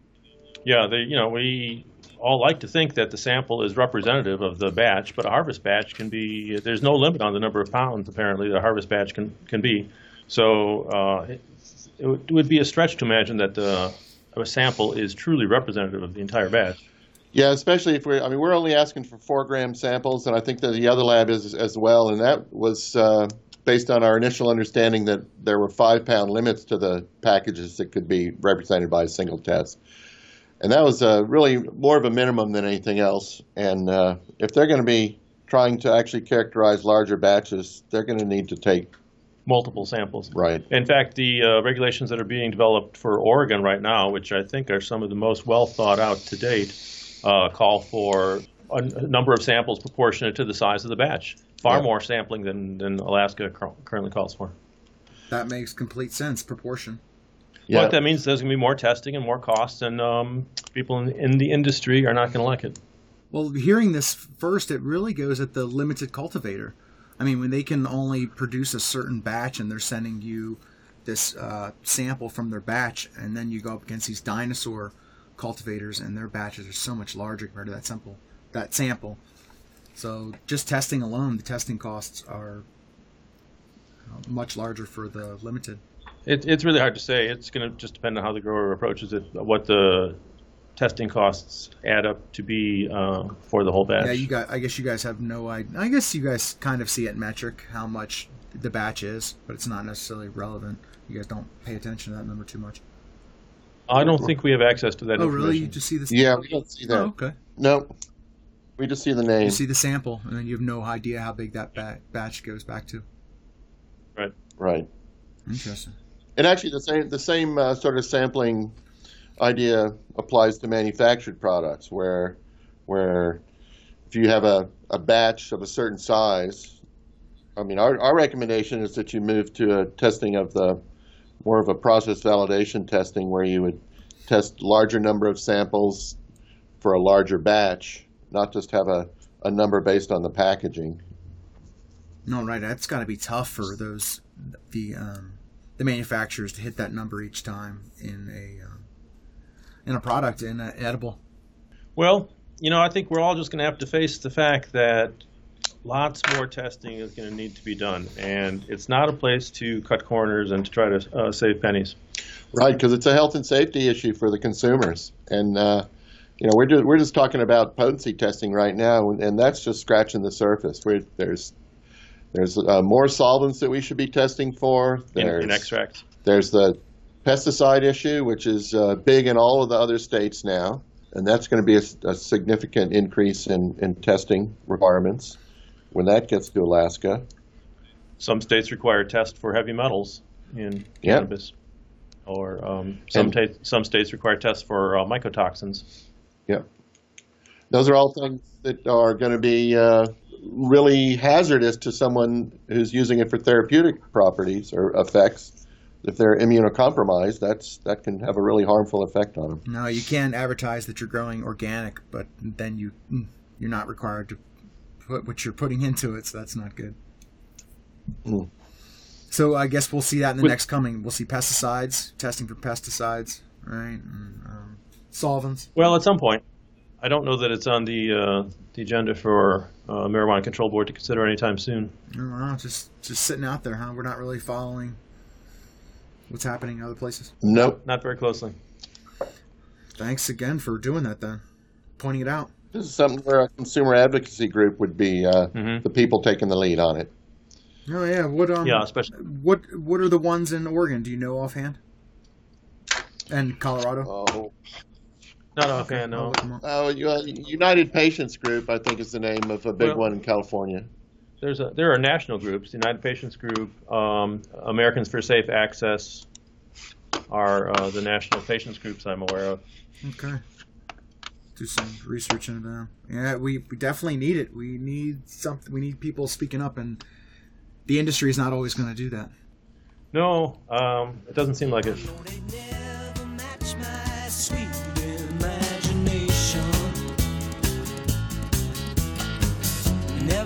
Yeah, 0.68 0.88
they, 0.88 0.98
you 0.98 1.16
know, 1.16 1.30
we 1.30 1.86
all 2.20 2.42
like 2.42 2.60
to 2.60 2.68
think 2.68 2.96
that 2.96 3.10
the 3.10 3.18
sample 3.18 3.64
is 3.64 3.78
representative 3.78 4.42
of 4.42 4.60
the 4.60 4.70
batch, 4.70 5.16
but 5.16 5.26
a 5.26 5.30
harvest 5.30 5.64
batch 5.64 5.96
can 5.96 6.10
be, 6.10 6.60
there's 6.60 6.82
no 6.82 6.94
limit 6.94 7.22
on 7.22 7.32
the 7.32 7.40
number 7.40 7.62
of 7.62 7.72
pounds, 7.72 8.10
apparently, 8.10 8.50
that 8.50 8.58
a 8.58 8.60
harvest 8.60 8.90
batch 8.90 9.14
can, 9.14 9.34
can 9.48 9.62
be. 9.62 9.90
So 10.28 10.82
uh, 10.84 11.26
it, 11.30 11.42
it 12.00 12.32
would- 12.32 12.50
be 12.50 12.60
a 12.60 12.66
stretch 12.66 12.98
to 12.98 13.06
imagine 13.06 13.38
that 13.38 13.58
uh, 13.58 13.92
a 14.36 14.46
sample 14.46 14.92
is 14.92 15.14
truly 15.14 15.46
representative 15.46 16.04
of 16.04 16.14
the 16.14 16.20
entire 16.20 16.50
batch. 16.50 16.84
Yeah, 17.32 17.52
especially 17.52 17.96
if 17.96 18.06
we're, 18.06 18.22
I 18.22 18.28
mean, 18.28 18.40
we're 18.40 18.54
only 18.54 18.76
asking 18.76 19.06
for 19.06 19.18
four 19.18 19.46
gram 19.46 19.74
samples, 19.74 20.28
and 20.28 20.36
I 20.36 20.42
think 20.42 20.60
that 20.60 20.74
the 20.74 20.90
other 20.90 21.04
lab 21.04 21.30
is 21.30 21.56
as 21.56 21.78
well, 21.78 22.10
and 22.10 22.20
that 22.20 22.52
was 22.52 22.94
uh, 22.94 23.30
based 23.64 23.90
on 23.90 24.04
our 24.04 24.18
initial 24.18 24.50
understanding 24.50 25.06
that 25.06 25.22
there 25.46 25.60
were 25.60 25.70
five 25.70 26.04
pound 26.04 26.30
limits 26.30 26.66
to 26.66 26.78
the 26.78 27.08
packages 27.22 27.78
that 27.78 27.94
could 27.94 28.10
be 28.10 28.32
represented 28.42 28.90
by 28.90 29.04
a 29.04 29.08
single 29.08 29.38
test. 29.38 29.80
And 30.62 30.72
that 30.72 30.84
was 30.84 31.02
uh, 31.04 31.24
really 31.26 31.58
more 31.58 31.98
of 31.98 32.06
a 32.06 32.10
minimum 32.10 32.52
than 32.52 32.66
anything 32.66 33.00
else. 33.00 33.42
And 33.56 33.90
uh, 33.90 34.16
if 34.40 34.52
they're 34.52 34.68
going 34.68 34.80
to 34.80 34.86
be 34.86 35.20
trying 35.46 35.78
to 35.80 35.94
actually 35.94 36.22
characterize 36.22 36.84
larger 36.84 37.16
batches, 37.18 37.84
they're 37.90 38.04
going 38.04 38.20
to 38.20 38.26
need 38.26 38.50
to 38.50 38.56
take, 38.56 38.92
Multiple 39.46 39.86
samples. 39.86 40.30
right, 40.36 40.62
In 40.72 40.86
fact, 40.86 41.16
the 41.16 41.42
uh, 41.42 41.62
regulations 41.62 42.10
that 42.10 42.20
are 42.20 42.26
being 42.26 42.52
developed 42.52 42.98
for 42.98 43.18
Oregon 43.18 43.64
right 43.64 43.82
now, 43.82 44.10
which 44.10 44.34
I 44.34 44.44
think 44.44 44.70
are 44.70 44.82
some 44.82 45.04
of 45.04 45.10
the 45.10 45.16
most 45.16 45.46
well 45.48 45.66
thought 45.66 46.00
out 46.00 46.18
to 46.18 46.36
date, 46.36 46.74
uh, 47.24 47.48
call 47.48 47.80
for 47.80 48.42
a, 48.70 48.76
a 48.76 49.08
number 49.08 49.32
of 49.32 49.42
samples 49.42 49.80
proportionate 49.80 50.36
to 50.36 50.44
the 50.44 50.54
size 50.54 50.84
of 50.84 50.90
the 50.90 50.98
batch. 50.98 51.38
Far 51.62 51.78
Yeah. 51.78 51.84
more 51.84 52.02
sampling 52.02 52.42
than, 52.44 52.78
than 52.78 53.00
Alaska 53.00 53.50
cur- 53.50 53.72
currently 53.86 54.12
calls 54.12 54.34
for. 54.36 54.52
That 55.30 55.48
makes 55.48 55.72
complete 55.72 56.12
sense, 56.12 56.44
proportion. 56.44 57.00
Yeah. 57.68 57.82
But 57.84 57.92
that 57.92 58.04
means 58.04 58.20
is 58.20 58.26
there's 58.26 58.42
going 58.42 58.50
to 58.50 58.56
be 58.56 58.60
more 58.60 58.76
testing 58.76 59.16
and 59.16 59.24
more 59.24 59.40
costs, 59.40 59.82
and 59.82 60.00
um, 60.00 60.46
people 60.74 61.00
in, 61.00 61.12
in 61.12 61.38
the 61.38 61.52
industry 61.52 62.06
are 62.06 62.14
not 62.14 62.28
going 62.28 62.40
to 62.40 62.44
like 62.44 62.64
it. 62.64 62.80
Well, 63.32 63.50
hearing 63.50 63.92
this 63.92 64.14
first, 64.14 64.72
it 64.72 64.82
really 64.82 65.14
goes 65.14 65.40
at 65.40 65.54
the 65.54 65.66
limited 65.66 66.12
cultivator. 66.14 66.74
I 67.20 67.24
mean, 67.24 67.40
when 67.40 67.50
they 67.50 67.64
can 67.64 67.86
only 67.86 68.26
produce 68.26 68.74
a 68.74 68.80
certain 68.80 69.20
batch 69.20 69.60
and 69.60 69.70
they're 69.70 69.80
sending 69.80 70.22
you 70.22 70.58
this 71.04 71.36
uh, 71.36 71.72
sample 71.84 72.30
from 72.30 72.50
their 72.50 72.62
batch, 72.62 73.10
and 73.18 73.36
then 73.36 73.52
you 73.52 73.62
go 73.62 73.74
up 73.74 73.84
against 73.84 74.08
these 74.08 74.22
dinosaur 74.22 74.94
cultivators, 75.36 76.00
and 76.00 76.18
their 76.18 76.28
batches 76.28 76.68
are 76.68 76.74
so 76.74 76.96
much 76.96 77.16
larger 77.16 77.48
compared 77.48 77.68
to 77.68 77.74
that 77.74 77.86
sample. 77.86 78.18
That 78.54 78.74
sample. 78.74 79.18
So 79.94 80.34
just 80.46 80.68
testing 80.68 81.02
alone, 81.02 81.38
the 81.38 81.44
testing 81.44 81.78
costs 81.78 82.24
are 82.28 82.64
uh, 84.10 84.22
much 84.30 84.56
larger 84.56 84.86
for 84.86 85.08
the 85.08 85.36
limited. 85.42 85.80
It. 86.28 86.46
It's 86.46 86.64
really 86.66 86.80
hard 86.80 86.94
to 86.96 87.02
say. 87.02 87.28
It's 87.28 87.50
going 87.50 87.70
to 87.70 87.76
just 87.78 87.94
depend 87.96 88.18
on 88.18 88.24
how 88.24 88.32
the 88.34 88.42
grower 88.42 88.72
approaches 88.72 89.14
it, 89.14 89.24
what 89.34 89.66
the 89.66 90.16
testing 90.76 91.10
costs 91.10 91.72
add 91.84 92.06
up 92.06 92.32
to 92.34 92.44
be 92.44 92.88
uh, 92.92 93.28
for 93.42 93.64
the 93.64 93.72
whole 93.72 93.86
batch. 93.86 94.06
Yeah, 94.06 94.12
you 94.12 94.28
got. 94.28 94.50
I 94.52 94.60
guess 94.60 94.78
you 94.78 94.86
guys 94.86 95.04
have 95.04 95.20
no 95.20 95.48
idea. 95.50 95.80
I 95.80 95.88
guess 95.88 96.14
you 96.14 96.22
guys 96.22 96.56
kind 96.60 96.82
of 96.82 96.90
see 96.90 97.08
it 97.08 97.18
metric 97.18 97.66
how 97.72 97.88
much 97.88 98.30
the 98.54 98.70
batch 98.70 99.04
is, 99.04 99.36
but 99.48 99.54
it's 99.54 99.68
not 99.68 99.86
necessarily 99.86 100.30
relevant. 100.30 100.80
You 101.10 101.16
guys 101.16 101.28
don't 101.28 101.48
pay 101.66 101.76
attention 101.76 102.14
to 102.14 102.20
that 102.20 102.26
number 102.28 102.44
too 102.44 102.60
much. 102.60 102.82
I 103.90 104.04
don't 104.04 104.24
think 104.26 104.44
we 104.44 104.52
have 104.52 104.62
access 104.62 104.96
to 104.96 105.06
that 105.06 105.20
Oh, 105.22 105.24
information. 105.24 105.36
really? 105.46 105.58
You 105.60 105.68
just 105.68 105.88
see 105.88 105.98
the 105.98 106.08
yeah, 106.14 106.36
we 106.36 106.50
don't 106.50 106.70
see 106.70 106.86
that. 106.88 106.98
Oh, 106.98 107.06
okay. 107.06 107.32
No, 107.58 107.88
we 108.76 108.86
just 108.86 109.02
see 109.02 109.14
the 109.14 109.24
name. 109.24 109.44
You 109.44 109.50
see 109.50 109.66
the 109.66 109.74
sample, 109.76 110.20
and 110.26 110.36
then 110.36 110.46
you 110.46 110.54
have 110.56 110.62
no 110.62 110.82
idea 110.82 111.22
how 111.22 111.32
big 111.32 111.54
that 111.54 111.74
ba- 111.74 112.00
batch 112.12 112.44
goes 112.44 112.64
back 112.66 112.86
to. 112.88 113.02
Right. 114.18 114.34
Right. 114.58 114.88
Interesting. 115.48 115.94
And 116.38 116.46
actually, 116.46 116.70
the 116.70 116.82
same 116.82 117.10
the 117.10 117.20
same 117.20 117.58
uh, 117.58 117.74
sort 117.76 117.98
of 117.98 118.06
sampling 118.06 118.72
idea 119.42 119.94
applies 120.18 120.58
to 120.60 120.68
manufactured 120.68 121.42
products, 121.42 121.92
where 121.92 122.38
where 122.86 123.42
if 124.08 124.16
you 124.16 124.30
have 124.30 124.44
a, 124.44 124.70
a 124.90 125.00
batch 125.00 125.52
of 125.52 125.62
a 125.62 125.68
certain 125.68 125.98
size, 125.98 126.80
I 127.58 127.64
mean, 127.64 127.80
our, 127.80 128.00
our 128.00 128.16
recommendation 128.16 128.82
is 128.82 128.96
that 128.96 129.14
you 129.14 129.20
move 129.20 129.52
to 129.54 129.82
a 129.82 129.86
testing 129.86 130.36
of 130.36 130.54
the 130.54 130.80
more 131.44 131.60
of 131.60 131.70
a 131.70 131.76
process 131.76 132.22
validation 132.22 132.88
testing, 132.88 133.30
where 133.30 133.44
you 133.44 133.64
would 133.64 133.80
test 134.28 134.62
larger 134.62 135.00
number 135.00 135.28
of 135.28 135.40
samples 135.40 136.18
for 136.80 136.94
a 136.94 137.02
larger 137.02 137.38
batch, 137.38 138.06
not 138.32 138.54
just 138.54 138.72
have 138.72 138.88
a, 138.88 139.10
a 139.44 139.52
number 139.52 139.82
based 139.82 140.12
on 140.12 140.22
the 140.22 140.30
packaging. 140.30 141.02
No, 142.26 142.44
right. 142.44 142.62
That's 142.62 142.86
got 142.86 143.00
to 143.00 143.06
be 143.06 143.18
tough 143.18 143.50
for 143.50 143.76
those 143.76 144.22
the 144.72 144.96
um, 144.96 145.37
the 145.78 145.84
manufacturers 145.84 146.52
to 146.54 146.62
hit 146.62 146.78
that 146.78 146.92
number 146.94 147.22
each 147.22 147.44
time 147.44 147.92
in 148.00 148.30
a 148.34 148.66
um, 148.66 148.84
in 149.86 149.96
a 149.96 150.02
product 150.02 150.42
in 150.42 150.60
an 150.60 150.74
edible. 150.78 151.20
Well, 151.96 152.30
you 152.60 152.70
know, 152.70 152.82
I 152.82 152.90
think 152.90 153.10
we're 153.10 153.22
all 153.22 153.36
just 153.36 153.52
going 153.52 153.60
to 153.60 153.66
have 153.66 153.78
to 153.80 153.88
face 153.88 154.18
the 154.18 154.30
fact 154.30 154.74
that 154.74 155.14
lots 155.84 156.22
more 156.36 156.48
testing 156.48 156.94
is 156.94 157.12
going 157.12 157.30
to 157.30 157.36
need 157.36 157.56
to 157.56 157.64
be 157.64 157.76
done, 157.76 158.08
and 158.18 158.66
it's 158.68 158.90
not 158.90 159.10
a 159.10 159.14
place 159.14 159.50
to 159.52 159.82
cut 159.84 160.06
corners 160.06 160.52
and 160.52 160.66
to 160.66 160.72
try 160.72 160.90
to 160.90 161.18
uh, 161.18 161.32
save 161.32 161.62
pennies. 161.62 161.96
Right, 162.54 162.74
because 162.74 162.94
it's 162.94 163.06
a 163.06 163.14
health 163.14 163.36
and 163.36 163.46
safety 163.46 163.88
issue 163.88 164.14
for 164.14 164.32
the 164.32 164.40
consumers, 164.40 165.12
and 165.30 165.58
uh, 165.58 165.86
you 166.40 166.48
know 166.48 166.54
we're 166.56 166.66
just 166.66 166.84
we're 166.84 166.98
just 166.98 167.14
talking 167.14 167.42
about 167.42 167.76
potency 167.76 168.14
testing 168.14 168.52
right 168.52 168.76
now, 168.76 169.10
and, 169.12 169.22
and 169.22 169.40
that's 169.40 169.64
just 169.64 169.82
scratching 169.82 170.22
the 170.22 170.32
surface. 170.32 170.82
We're, 170.86 171.04
there's 171.18 171.54
there's 172.34 172.58
uh, 172.58 172.82
more 172.82 173.08
solvents 173.08 173.60
that 173.62 173.70
we 173.70 173.82
should 173.82 173.98
be 173.98 174.08
testing 174.08 174.52
for. 174.54 174.96
In, 175.16 175.26
There's 175.26 175.44
in 175.44 175.52
extracts. 175.52 176.04
there's 176.24 176.52
the 176.52 176.80
pesticide 177.26 177.84
issue, 177.84 178.24
which 178.24 178.46
is 178.48 178.74
uh, 178.74 178.96
big 178.96 179.28
in 179.28 179.38
all 179.38 179.64
of 179.64 179.70
the 179.70 179.76
other 179.76 179.98
states 179.98 180.44
now, 180.44 180.82
and 181.14 181.26
that's 181.26 181.48
going 181.48 181.62
to 181.62 181.66
be 181.66 181.76
a 181.76 182.14
significant 182.14 182.94
increase 182.94 183.48
in, 183.48 183.78
in 183.82 183.96
testing 183.96 184.56
requirements 184.68 185.38
when 185.92 186.06
that 186.06 186.28
gets 186.28 186.50
to 186.50 186.62
Alaska. 186.62 187.26
Some 188.20 188.42
states 188.42 188.72
require 188.72 189.04
tests 189.04 189.38
for 189.40 189.54
heavy 189.54 189.74
metals 189.74 190.22
in 190.56 190.86
Yeah. 191.02 191.16
cannabis, 191.16 191.54
or 192.26 192.64
um, 192.66 193.00
some 193.10 193.32
ta- 193.32 193.54
some 193.62 193.84
states 193.84 194.12
require 194.14 194.36
tests 194.38 194.64
for 194.64 194.98
uh, 194.98 195.06
mycotoxins. 195.06 196.04
Yeah. 196.48 196.62
Those 197.70 197.90
are 197.90 197.96
all 197.96 198.14
things 198.14 198.42
that 198.64 198.88
are 198.88 199.14
going 199.14 199.34
to 199.34 199.40
be 199.40 199.76
uh, 199.76 200.08
really 200.44 201.16
hazardous 201.16 201.78
to 201.78 201.92
someone 201.92 202.58
who's 202.68 202.94
using 202.94 203.20
it 203.20 203.30
for 203.30 203.38
therapeutic 203.38 204.12
properties 204.12 204.74
or 204.74 204.96
effects. 204.96 205.66
If 206.04 206.18
they're 206.18 206.38
immunocompromised, 206.38 207.40
that's 207.40 207.78
that 207.80 208.04
can 208.04 208.20
have 208.20 208.38
a 208.38 208.42
really 208.42 208.64
harmful 208.64 209.04
effect 209.04 209.38
on 209.38 209.50
them. 209.50 209.62
No, 209.66 209.88
you 209.88 210.02
can't 210.02 210.34
advertise 210.34 210.86
that 210.86 211.02
you're 211.02 211.10
growing 211.10 211.44
organic, 211.44 212.00
but 212.12 212.28
then 212.40 212.78
you 212.78 212.92
mm, 213.12 213.26
you're 213.60 213.70
not 213.70 213.88
required 213.88 214.30
to 214.30 214.38
put 215.00 215.28
what 215.28 215.44
you're 215.44 215.54
putting 215.54 215.82
into 215.82 216.16
it, 216.16 216.26
so 216.26 216.38
that's 216.38 216.56
not 216.56 216.76
good. 216.76 216.94
Mm. 218.26 218.50
So 219.30 219.56
I 219.56 219.68
guess 219.68 219.92
we'll 219.92 220.02
see 220.02 220.20
that 220.20 220.32
in 220.32 220.38
the 220.38 220.44
With- 220.44 220.52
next 220.52 220.66
coming. 220.66 221.04
We'll 221.04 221.12
see 221.12 221.26
pesticides, 221.26 222.16
testing 222.18 222.48
for 222.48 222.56
pesticides, 222.56 223.42
right? 223.66 224.00
And, 224.00 224.42
um, 224.46 224.78
solvents. 225.12 225.70
Well, 225.76 225.96
at 225.96 226.04
some 226.04 226.18
point, 226.18 226.44
I 227.08 227.10
don't 227.10 227.24
know 227.24 227.38
that 227.38 227.52
it's 227.52 227.68
on 227.68 227.86
the 227.86 228.12
uh, 228.12 228.44
the 228.74 228.82
agenda 228.82 229.16
for 229.16 229.70
uh, 229.88 230.10
marijuana 230.10 230.44
control 230.44 230.70
board 230.70 230.88
to 230.88 230.94
consider 230.94 231.26
anytime 231.26 231.58
soon. 231.58 231.90
I 232.12 232.18
don't 232.18 232.38
know, 232.38 232.56
just 232.60 232.90
just 233.02 233.24
sitting 233.24 233.46
out 233.46 233.64
there, 233.64 233.76
huh? 233.76 233.94
We're 233.96 234.04
not 234.04 234.18
really 234.18 234.40
following 234.40 234.94
what's 236.28 236.44
happening 236.44 236.80
in 236.80 236.84
other 236.84 236.96
places. 236.96 237.32
Nope. 237.42 237.82
Not 237.86 238.04
very 238.04 238.18
closely. 238.18 238.52
Thanks 239.96 240.28
again 240.28 240.60
for 240.60 240.78
doing 240.78 241.04
that, 241.04 241.22
then 241.22 241.40
pointing 241.98 242.24
it 242.24 242.28
out. 242.28 242.52
This 242.74 242.84
is 242.84 242.94
something 242.94 243.20
where 243.20 243.40
a 243.40 243.48
consumer 243.48 243.96
advocacy 243.96 244.50
group 244.50 244.78
would 244.82 244.98
be 244.98 245.26
uh, 245.26 245.48
Mhm. 245.48 245.84
the 245.84 245.90
people 245.90 246.22
taking 246.22 246.50
the 246.50 246.58
lead 246.58 246.78
on 246.78 246.98
it. 247.00 247.10
Oh 247.90 248.04
yeah, 248.04 248.26
what 248.26 248.52
um, 248.52 248.68
Yeah, 248.68 248.84
especially 248.84 249.20
what 249.20 249.62
what 249.80 250.02
are 250.02 250.10
the 250.10 250.20
ones 250.20 250.52
in 250.52 250.68
Oregon? 250.68 251.04
Do 251.04 251.12
you 251.12 251.16
know 251.16 251.40
offhand? 251.40 251.78
And 253.32 253.58
Colorado. 253.62 254.04
Oh, 254.06 254.52
not 255.58 255.70
offhand. 255.70 256.14
I'll 256.16 256.22
No. 256.22 256.28
look 256.30 256.44
'em 256.44 256.52
up. 256.54 256.62
oh 256.64 256.88
uh, 256.88 257.22
United 257.26 257.92
Patients 257.92 258.38
Group, 258.38 258.70
I 258.70 258.78
think, 258.78 259.00
is 259.00 259.12
the 259.12 259.20
name 259.20 259.50
of 259.52 259.66
a 259.66 259.74
big 259.74 259.90
Well- 259.90 259.98
one 259.98 260.14
in 260.14 260.20
California. 260.22 260.84
there's 261.42 261.60
a, 261.60 261.72
there 261.76 261.92
are 261.92 261.98
national 262.00 262.38
groups, 262.40 262.74
United 262.74 263.02
Patients 263.02 263.36
Group, 263.36 263.70
um, 263.92 264.42
Americans 264.64 265.10
for 265.10 265.22
Safe 265.22 265.50
Access 265.50 266.26
are 267.32 267.70
uh, 267.80 267.90
the 267.90 268.02
national 268.02 268.42
patients 268.42 268.78
groups 268.78 269.06
I'm 269.06 269.22
aware 269.24 269.46
of. 269.46 269.60
Okay. 270.10 270.38
Do 271.58 271.66
some 271.66 271.90
research 272.06 272.50
into 272.50 272.68
that. 272.68 272.88
Yeah, 273.10 273.36
we, 273.36 273.58
we 273.58 273.78
definitely 273.78 274.18
need 274.18 274.38
it. 274.38 274.56
We 274.56 274.78
need 274.78 275.28
something. 275.28 275.74
We 275.74 275.82
need 275.82 276.00
people 276.00 276.28
speaking 276.28 276.62
up, 276.62 276.78
and 276.78 277.04
the 277.88 278.00
industry 278.00 278.30
is 278.30 278.38
not 278.38 278.54
always 278.54 278.76
going 278.76 278.90
to 278.90 278.96
do 278.96 279.10
that. 279.10 279.32
No, 280.14 280.60
um, 280.70 281.20
it 281.28 281.34
doesn't 281.34 281.56
seem 281.56 281.72
like 281.72 281.86
it. 281.88 281.98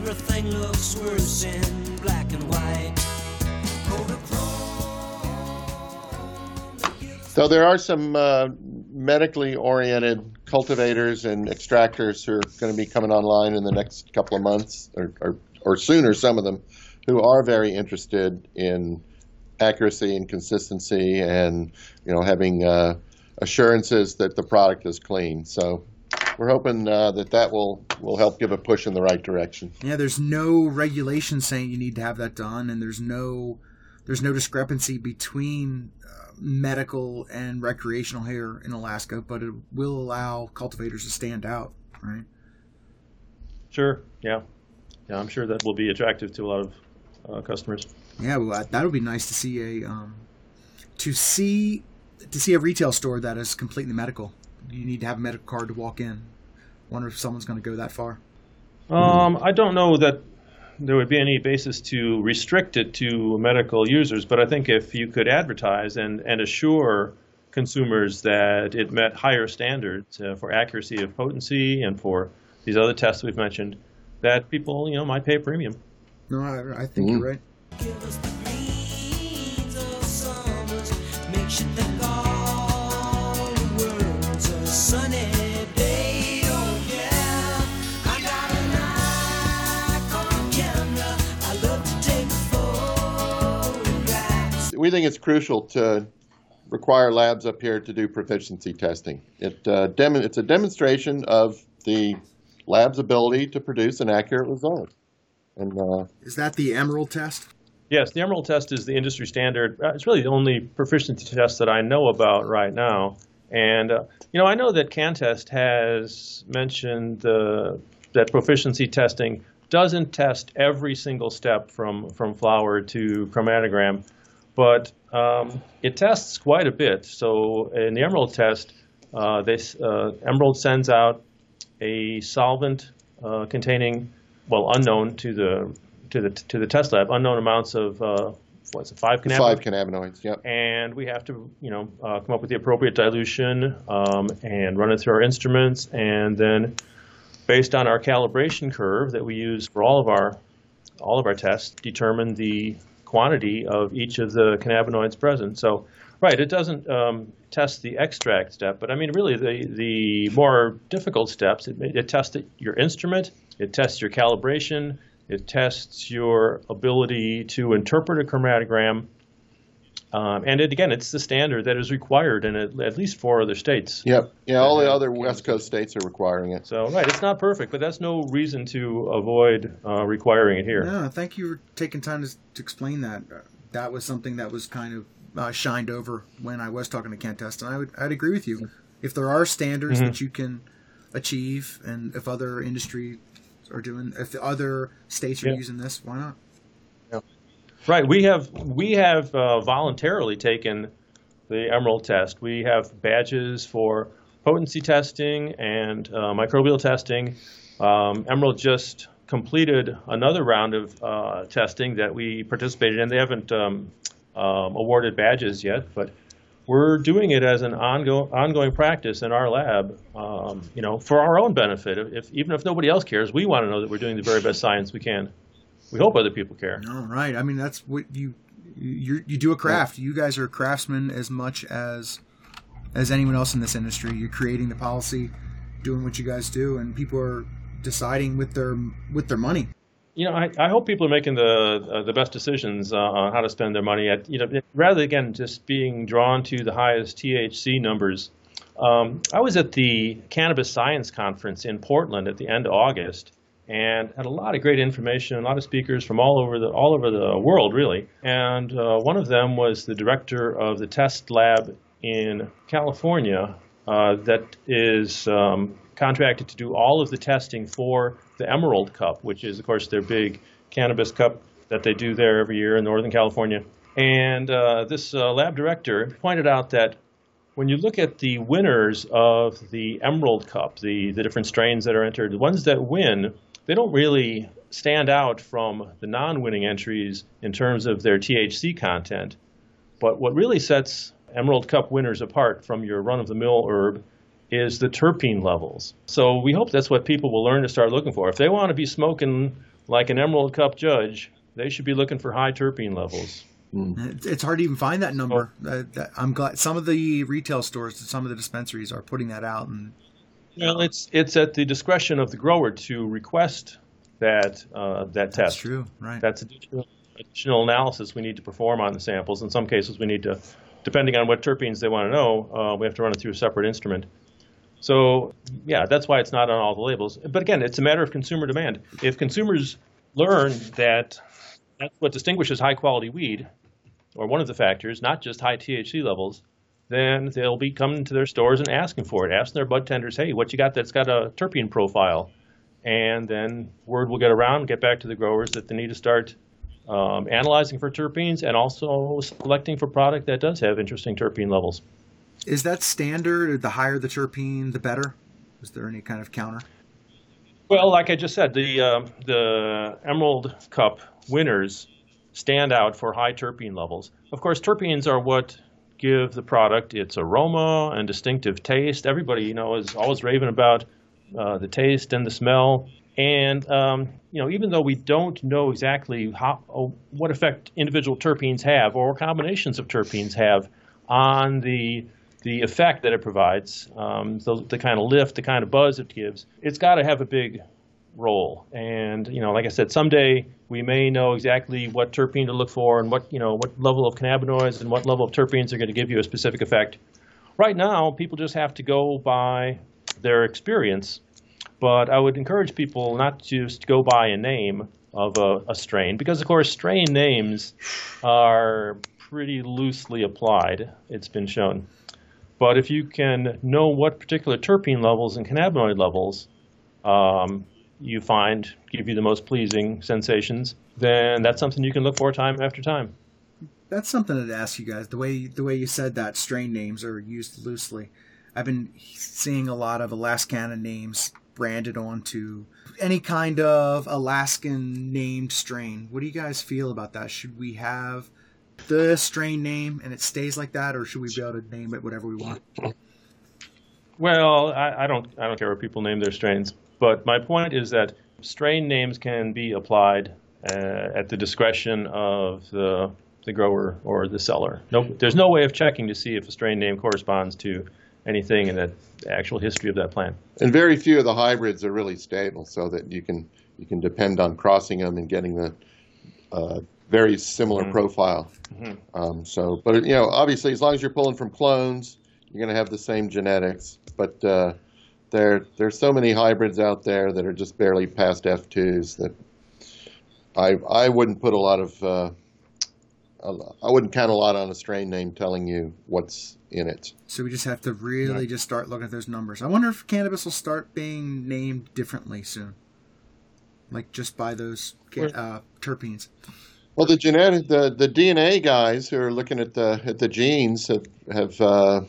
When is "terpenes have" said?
378.18-378.96, 379.88-380.68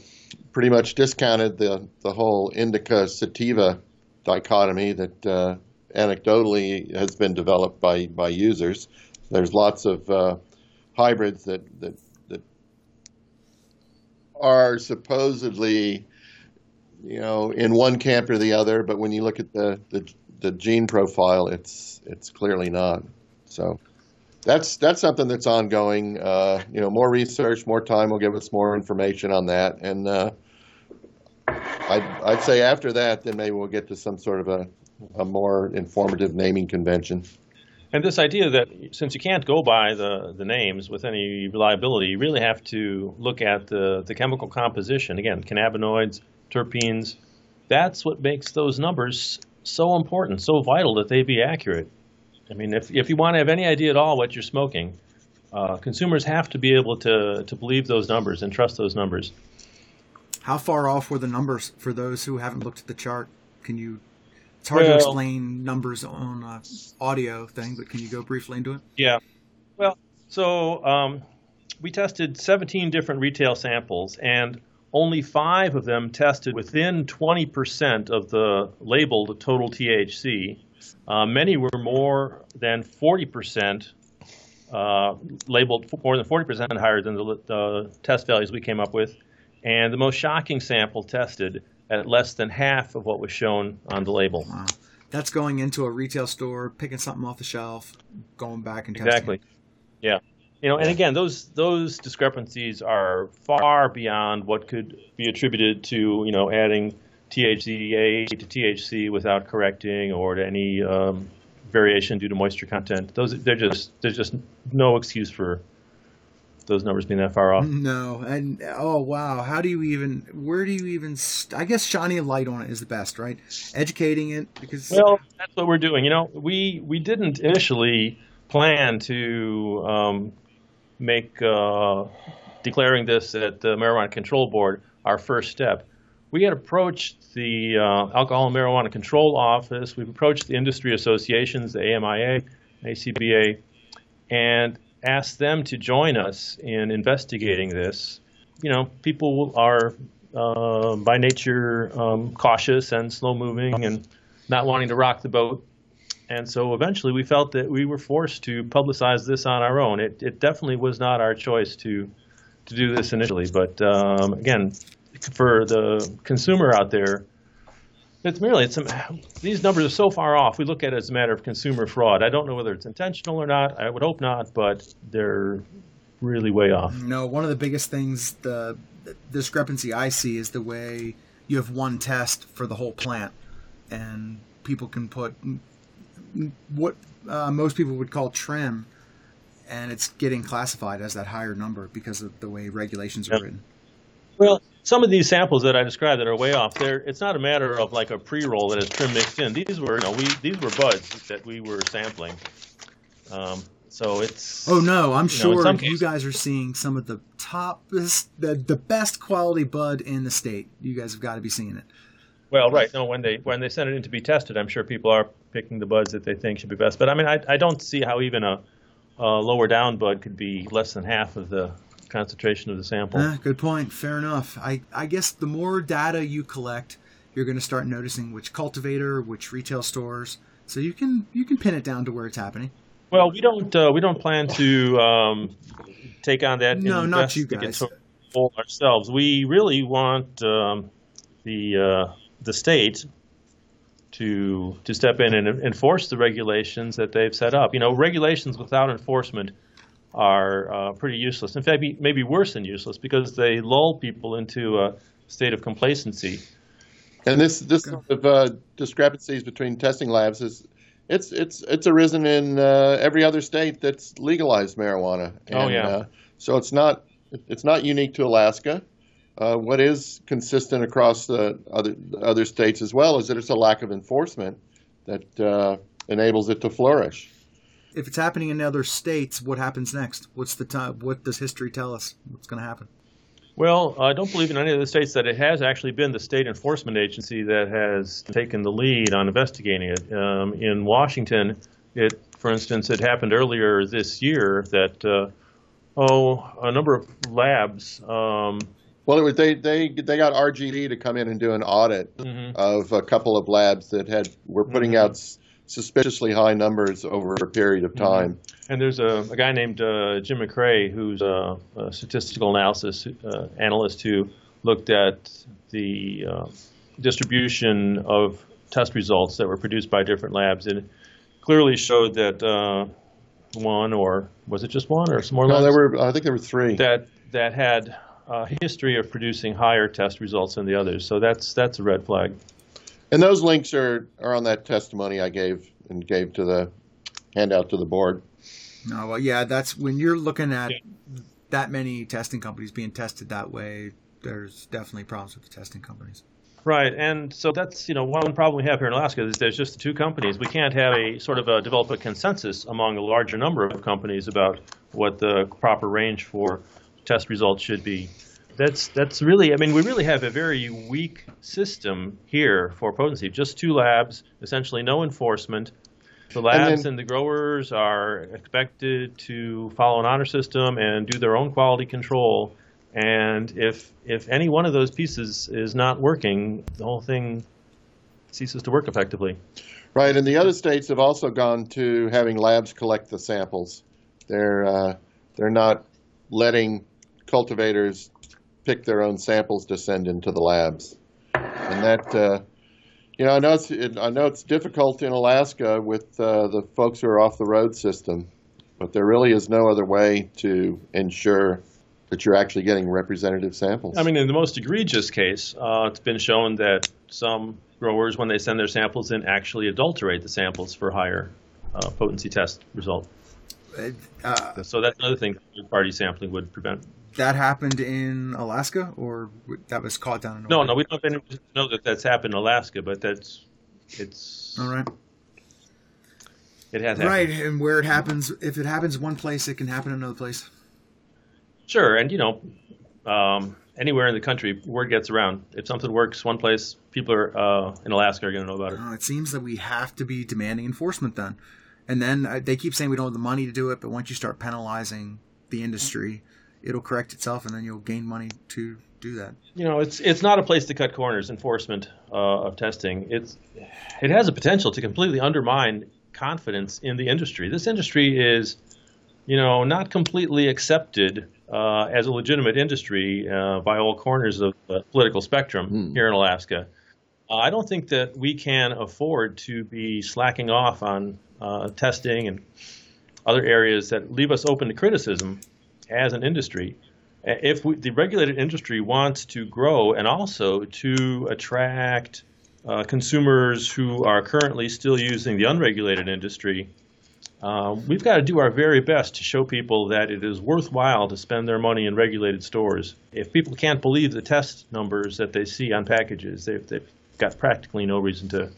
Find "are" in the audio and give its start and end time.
14.40-14.78, 102.82-103.28, 149.56-149.94, 169.84-169.88, 193.28-193.34, 196.26-196.36, 206.24-206.32, 215.10-215.28, 250.14-250.72, 333.74-334.08, 334.20-334.34, 367.72-368.20, 397.08-397.20, 437.14-437.36, 438.26-438.32, 484.04-484.22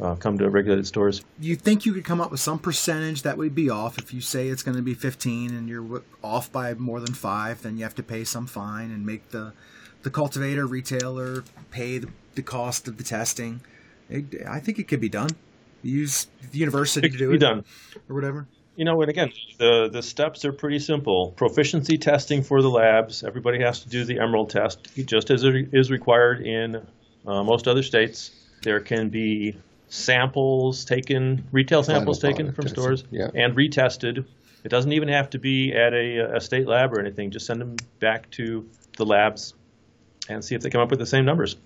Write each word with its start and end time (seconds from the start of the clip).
uh, 0.00 0.14
come 0.14 0.38
to 0.38 0.48
regulated 0.50 0.86
stores. 0.86 1.22
You 1.40 1.56
think 1.56 1.86
you 1.86 1.92
could 1.92 2.04
come 2.04 2.20
up 2.20 2.30
with 2.30 2.40
some 2.40 2.58
percentage 2.58 3.22
that 3.22 3.38
would 3.38 3.54
be 3.54 3.70
off 3.70 3.98
if 3.98 4.12
you 4.12 4.20
say 4.20 4.48
it's 4.48 4.62
going 4.62 4.76
to 4.76 4.82
be 4.82 4.94
15 4.94 5.50
and 5.54 5.68
you're 5.68 6.02
off 6.22 6.50
by 6.52 6.74
more 6.74 7.00
than 7.00 7.14
five, 7.14 7.62
then 7.62 7.76
you 7.76 7.84
have 7.84 7.94
to 7.96 8.02
pay 8.02 8.24
some 8.24 8.46
fine 8.46 8.90
and 8.90 9.04
make 9.06 9.30
the 9.30 9.52
the 10.02 10.10
cultivator 10.10 10.66
retailer 10.66 11.42
pay 11.72 11.98
the, 11.98 12.08
the 12.36 12.42
cost 12.42 12.86
of 12.86 12.96
the 12.96 13.02
testing. 13.02 13.60
It, 14.08 14.26
I 14.46 14.60
think 14.60 14.78
it 14.78 14.86
could 14.86 15.00
be 15.00 15.08
done. 15.08 15.30
Use 15.82 16.28
the 16.52 16.58
university 16.58 17.08
It 17.08 17.12
to 17.12 17.18
do 17.18 17.28
be 17.30 17.36
it 17.36 17.38
done. 17.38 17.64
or 18.08 18.14
whatever. 18.14 18.46
You 18.76 18.84
know, 18.84 19.00
and 19.00 19.10
again, 19.10 19.32
the 19.58 19.88
the 19.90 20.02
steps 20.02 20.44
are 20.44 20.52
pretty 20.52 20.78
simple. 20.78 21.32
Proficiency 21.32 21.96
testing 21.98 22.42
for 22.42 22.60
the 22.62 22.68
labs. 22.70 23.24
Everybody 23.24 23.60
has 23.60 23.80
to 23.80 23.88
do 23.88 24.04
the 24.04 24.20
Emerald 24.20 24.50
test, 24.50 24.88
just 25.06 25.30
as 25.30 25.42
it 25.42 25.70
is 25.72 25.90
required 25.90 26.42
in 26.46 26.76
uh, 27.26 27.42
most 27.42 27.66
other 27.66 27.82
states. 27.82 28.30
There 28.62 28.80
can 28.80 29.08
be 29.08 29.56
samples 29.88 30.84
taken, 30.84 31.46
retail 31.52 31.82
samples 31.82 32.20
Final 32.20 32.36
taken 32.36 32.52
from 32.52 32.68
stores, 32.68 33.04
yeah. 33.10 33.30
and 33.34 33.56
retested. 33.56 34.24
It 34.64 34.68
doesn't 34.68 34.92
even 34.92 35.08
have 35.08 35.30
to 35.30 35.38
be 35.38 35.72
at 35.72 35.92
a, 35.94 36.36
a 36.36 36.40
state 36.40 36.66
lab 36.66 36.92
or 36.92 37.00
anything. 37.00 37.30
Just 37.30 37.46
send 37.46 37.60
them 37.60 37.76
back 38.00 38.30
to 38.32 38.68
the 38.96 39.06
labs 39.06 39.54
and 40.28 40.44
see 40.44 40.54
if 40.54 40.62
they 40.62 40.70
come 40.70 40.80
up 40.80 40.90
with 40.90 40.98
the 40.98 41.06
same 41.06 41.24
numbers. 41.24 41.56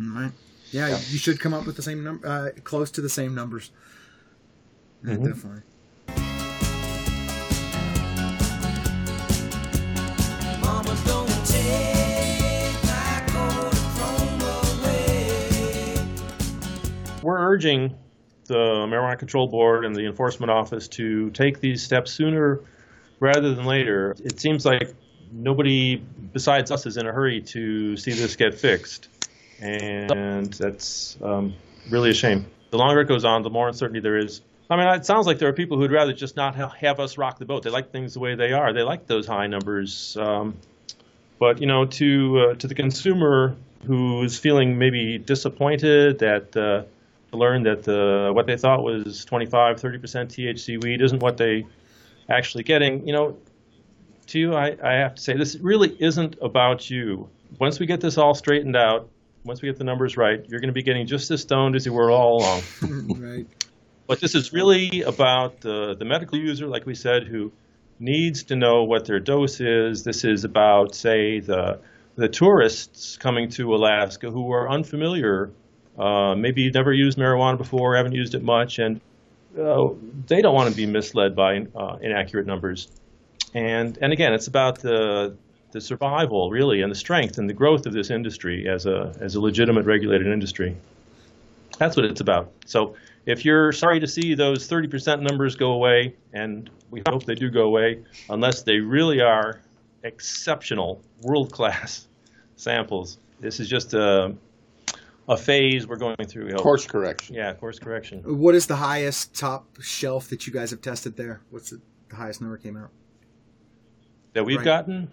All 0.00 0.08
right. 0.08 0.32
Yeah, 0.72 0.88
you 0.88 1.18
should 1.18 1.38
come 1.38 1.54
up 1.54 1.64
with 1.66 1.76
the 1.76 1.82
same 1.82 2.02
number, 2.02 2.26
uh, 2.26 2.50
close 2.64 2.90
to 2.92 3.00
the 3.00 3.08
same 3.08 3.34
numbers. 3.34 3.70
Yeah, 5.04 5.14
Mhm. 5.14 5.24
Definitely. 5.26 5.62
Urging 17.46 17.94
the 18.46 18.54
Marijuana 18.54 19.18
Control 19.18 19.48
Board 19.48 19.84
and 19.84 19.94
the 19.94 20.06
Enforcement 20.06 20.50
Office 20.50 20.88
to 20.88 21.30
take 21.30 21.60
these 21.60 21.82
steps 21.82 22.12
sooner 22.12 22.60
rather 23.20 23.54
than 23.54 23.64
later. 23.64 24.14
It 24.22 24.40
seems 24.40 24.64
like 24.64 24.94
nobody 25.32 25.96
besides 25.96 26.70
us 26.70 26.86
is 26.86 26.96
in 26.96 27.06
a 27.06 27.12
hurry 27.12 27.42
to 27.42 27.96
see 27.96 28.12
this 28.12 28.36
get 28.36 28.54
fixed, 28.54 29.08
and 29.60 30.52
that's 30.52 31.16
um, 31.22 31.54
really 31.90 32.10
a 32.10 32.14
shame. 32.14 32.46
The 32.70 32.78
longer 32.78 33.00
it 33.00 33.08
goes 33.08 33.24
on, 33.24 33.42
the 33.42 33.50
more 33.50 33.68
uncertainty 33.68 34.00
there 34.00 34.18
is. 34.18 34.42
I 34.68 34.76
mean, 34.76 34.88
it 34.88 35.06
sounds 35.06 35.26
like 35.26 35.38
there 35.38 35.48
are 35.48 35.52
people 35.52 35.78
who'd 35.78 35.92
rather 35.92 36.12
just 36.12 36.36
not 36.36 36.56
have 36.56 36.98
us 36.98 37.16
rock 37.16 37.38
the 37.38 37.44
boat. 37.44 37.62
They 37.62 37.70
like 37.70 37.92
things 37.92 38.14
the 38.14 38.20
way 38.20 38.34
they 38.34 38.52
are. 38.52 38.72
They 38.72 38.82
like 38.82 39.06
those 39.06 39.26
high 39.26 39.46
numbers. 39.46 40.16
Um, 40.16 40.56
but 41.38 41.60
you 41.60 41.66
know, 41.66 41.84
to 41.84 42.40
uh, 42.40 42.54
to 42.56 42.66
the 42.66 42.74
consumer 42.74 43.56
who's 43.86 44.38
feeling 44.38 44.78
maybe 44.78 45.18
disappointed 45.18 46.18
that 46.18 46.56
uh, 46.56 46.82
to 47.36 47.40
learn 47.40 47.62
that 47.64 47.82
the 47.82 48.30
what 48.32 48.46
they 48.46 48.56
thought 48.56 48.82
was 48.82 49.24
25, 49.24 49.80
30 49.80 49.98
percent 49.98 50.30
THC 50.30 50.82
weed 50.82 51.00
isn't 51.02 51.20
what 51.20 51.36
they 51.36 51.66
actually 52.28 52.64
getting. 52.64 53.06
You 53.06 53.12
know, 53.12 53.36
to 54.26 54.38
you, 54.38 54.54
I, 54.54 54.76
I 54.82 54.94
have 54.94 55.14
to 55.16 55.22
say 55.22 55.36
this 55.36 55.56
really 55.56 55.96
isn't 56.00 56.36
about 56.42 56.90
you. 56.90 57.28
Once 57.58 57.78
we 57.78 57.86
get 57.86 58.00
this 58.00 58.18
all 58.18 58.34
straightened 58.34 58.76
out, 58.76 59.08
once 59.44 59.62
we 59.62 59.68
get 59.68 59.78
the 59.78 59.84
numbers 59.84 60.16
right, 60.16 60.44
you're 60.48 60.60
going 60.60 60.68
to 60.68 60.74
be 60.74 60.82
getting 60.82 61.06
just 61.06 61.30
as 61.30 61.42
stoned 61.42 61.76
as 61.76 61.86
you 61.86 61.92
were 61.92 62.10
all 62.10 62.38
along. 62.38 62.62
right. 63.20 63.46
But 64.06 64.20
this 64.20 64.34
is 64.34 64.52
really 64.52 65.02
about 65.02 65.60
the, 65.60 65.96
the 65.96 66.04
medical 66.04 66.38
user, 66.38 66.66
like 66.66 66.86
we 66.86 66.94
said, 66.94 67.24
who 67.24 67.52
needs 67.98 68.44
to 68.44 68.56
know 68.56 68.84
what 68.84 69.04
their 69.04 69.20
dose 69.20 69.60
is. 69.60 70.04
This 70.04 70.24
is 70.24 70.44
about, 70.44 70.94
say, 70.94 71.40
the 71.40 71.80
the 72.16 72.28
tourists 72.28 73.18
coming 73.18 73.50
to 73.50 73.74
Alaska 73.74 74.30
who 74.30 74.50
are 74.50 74.70
unfamiliar, 74.70 75.50
uh, 75.98 76.34
maybe 76.34 76.62
you've 76.62 76.74
never 76.74 76.92
used 76.92 77.18
marijuana 77.18 77.56
before, 77.56 77.96
haven't 77.96 78.12
used 78.12 78.34
it 78.34 78.42
much, 78.42 78.78
and 78.78 79.00
uh, 79.58 79.88
they 80.26 80.42
don't 80.42 80.54
want 80.54 80.70
to 80.70 80.76
be 80.76 80.86
misled 80.86 81.34
by 81.34 81.66
uh, 81.74 81.96
inaccurate 82.00 82.46
numbers. 82.46 82.88
And 83.54 83.98
and 84.00 84.12
again, 84.12 84.34
it's 84.34 84.46
about 84.46 84.80
the 84.80 85.36
the 85.72 85.80
survival, 85.80 86.50
really, 86.50 86.82
and 86.82 86.90
the 86.90 86.96
strength 86.96 87.38
and 87.38 87.48
the 87.48 87.54
growth 87.54 87.86
of 87.86 87.92
this 87.92 88.10
industry 88.10 88.68
as 88.68 88.86
a 88.86 89.14
as 89.20 89.34
a 89.34 89.40
legitimate 89.40 89.86
regulated 89.86 90.26
industry. 90.26 90.76
That's 91.78 91.96
what 91.96 92.04
it's 92.06 92.20
about. 92.20 92.52
So 92.64 92.96
if 93.26 93.44
you're 93.44 93.72
sorry 93.72 94.00
to 94.00 94.06
see 94.06 94.34
those 94.34 94.68
30% 94.68 95.20
numbers 95.20 95.56
go 95.56 95.72
away, 95.72 96.14
and 96.32 96.70
we 96.90 97.02
hope 97.06 97.24
they 97.24 97.34
do 97.34 97.50
go 97.50 97.62
away, 97.62 98.02
unless 98.30 98.62
they 98.62 98.78
really 98.78 99.20
are 99.20 99.60
exceptional, 100.04 101.02
world 101.22 101.52
class 101.52 102.06
samples, 102.56 103.18
this 103.40 103.60
is 103.60 103.68
just 103.68 103.92
a, 103.94 104.34
a 105.28 105.36
phase 105.36 105.86
we're 105.86 105.96
going 105.96 106.16
through. 106.26 106.46
we 106.46 106.52
hope. 106.52 106.60
Course 106.60 106.86
correction. 106.86 107.34
Yeah, 107.34 107.52
course 107.54 107.78
correction. 107.78 108.22
What 108.38 108.54
is 108.54 108.66
the 108.66 108.76
highest 108.76 109.34
top 109.34 109.66
shelf 109.80 110.28
that 110.28 110.46
you 110.46 110.52
guys 110.52 110.70
have 110.70 110.80
tested 110.80 111.16
there? 111.16 111.40
What's 111.50 111.70
the, 111.70 111.80
the 112.08 112.16
highest 112.16 112.40
number 112.40 112.56
came 112.56 112.76
out? 112.76 112.90
That 114.34 114.44
we've 114.44 114.56
Right. 114.58 114.64
gotten, 114.64 115.08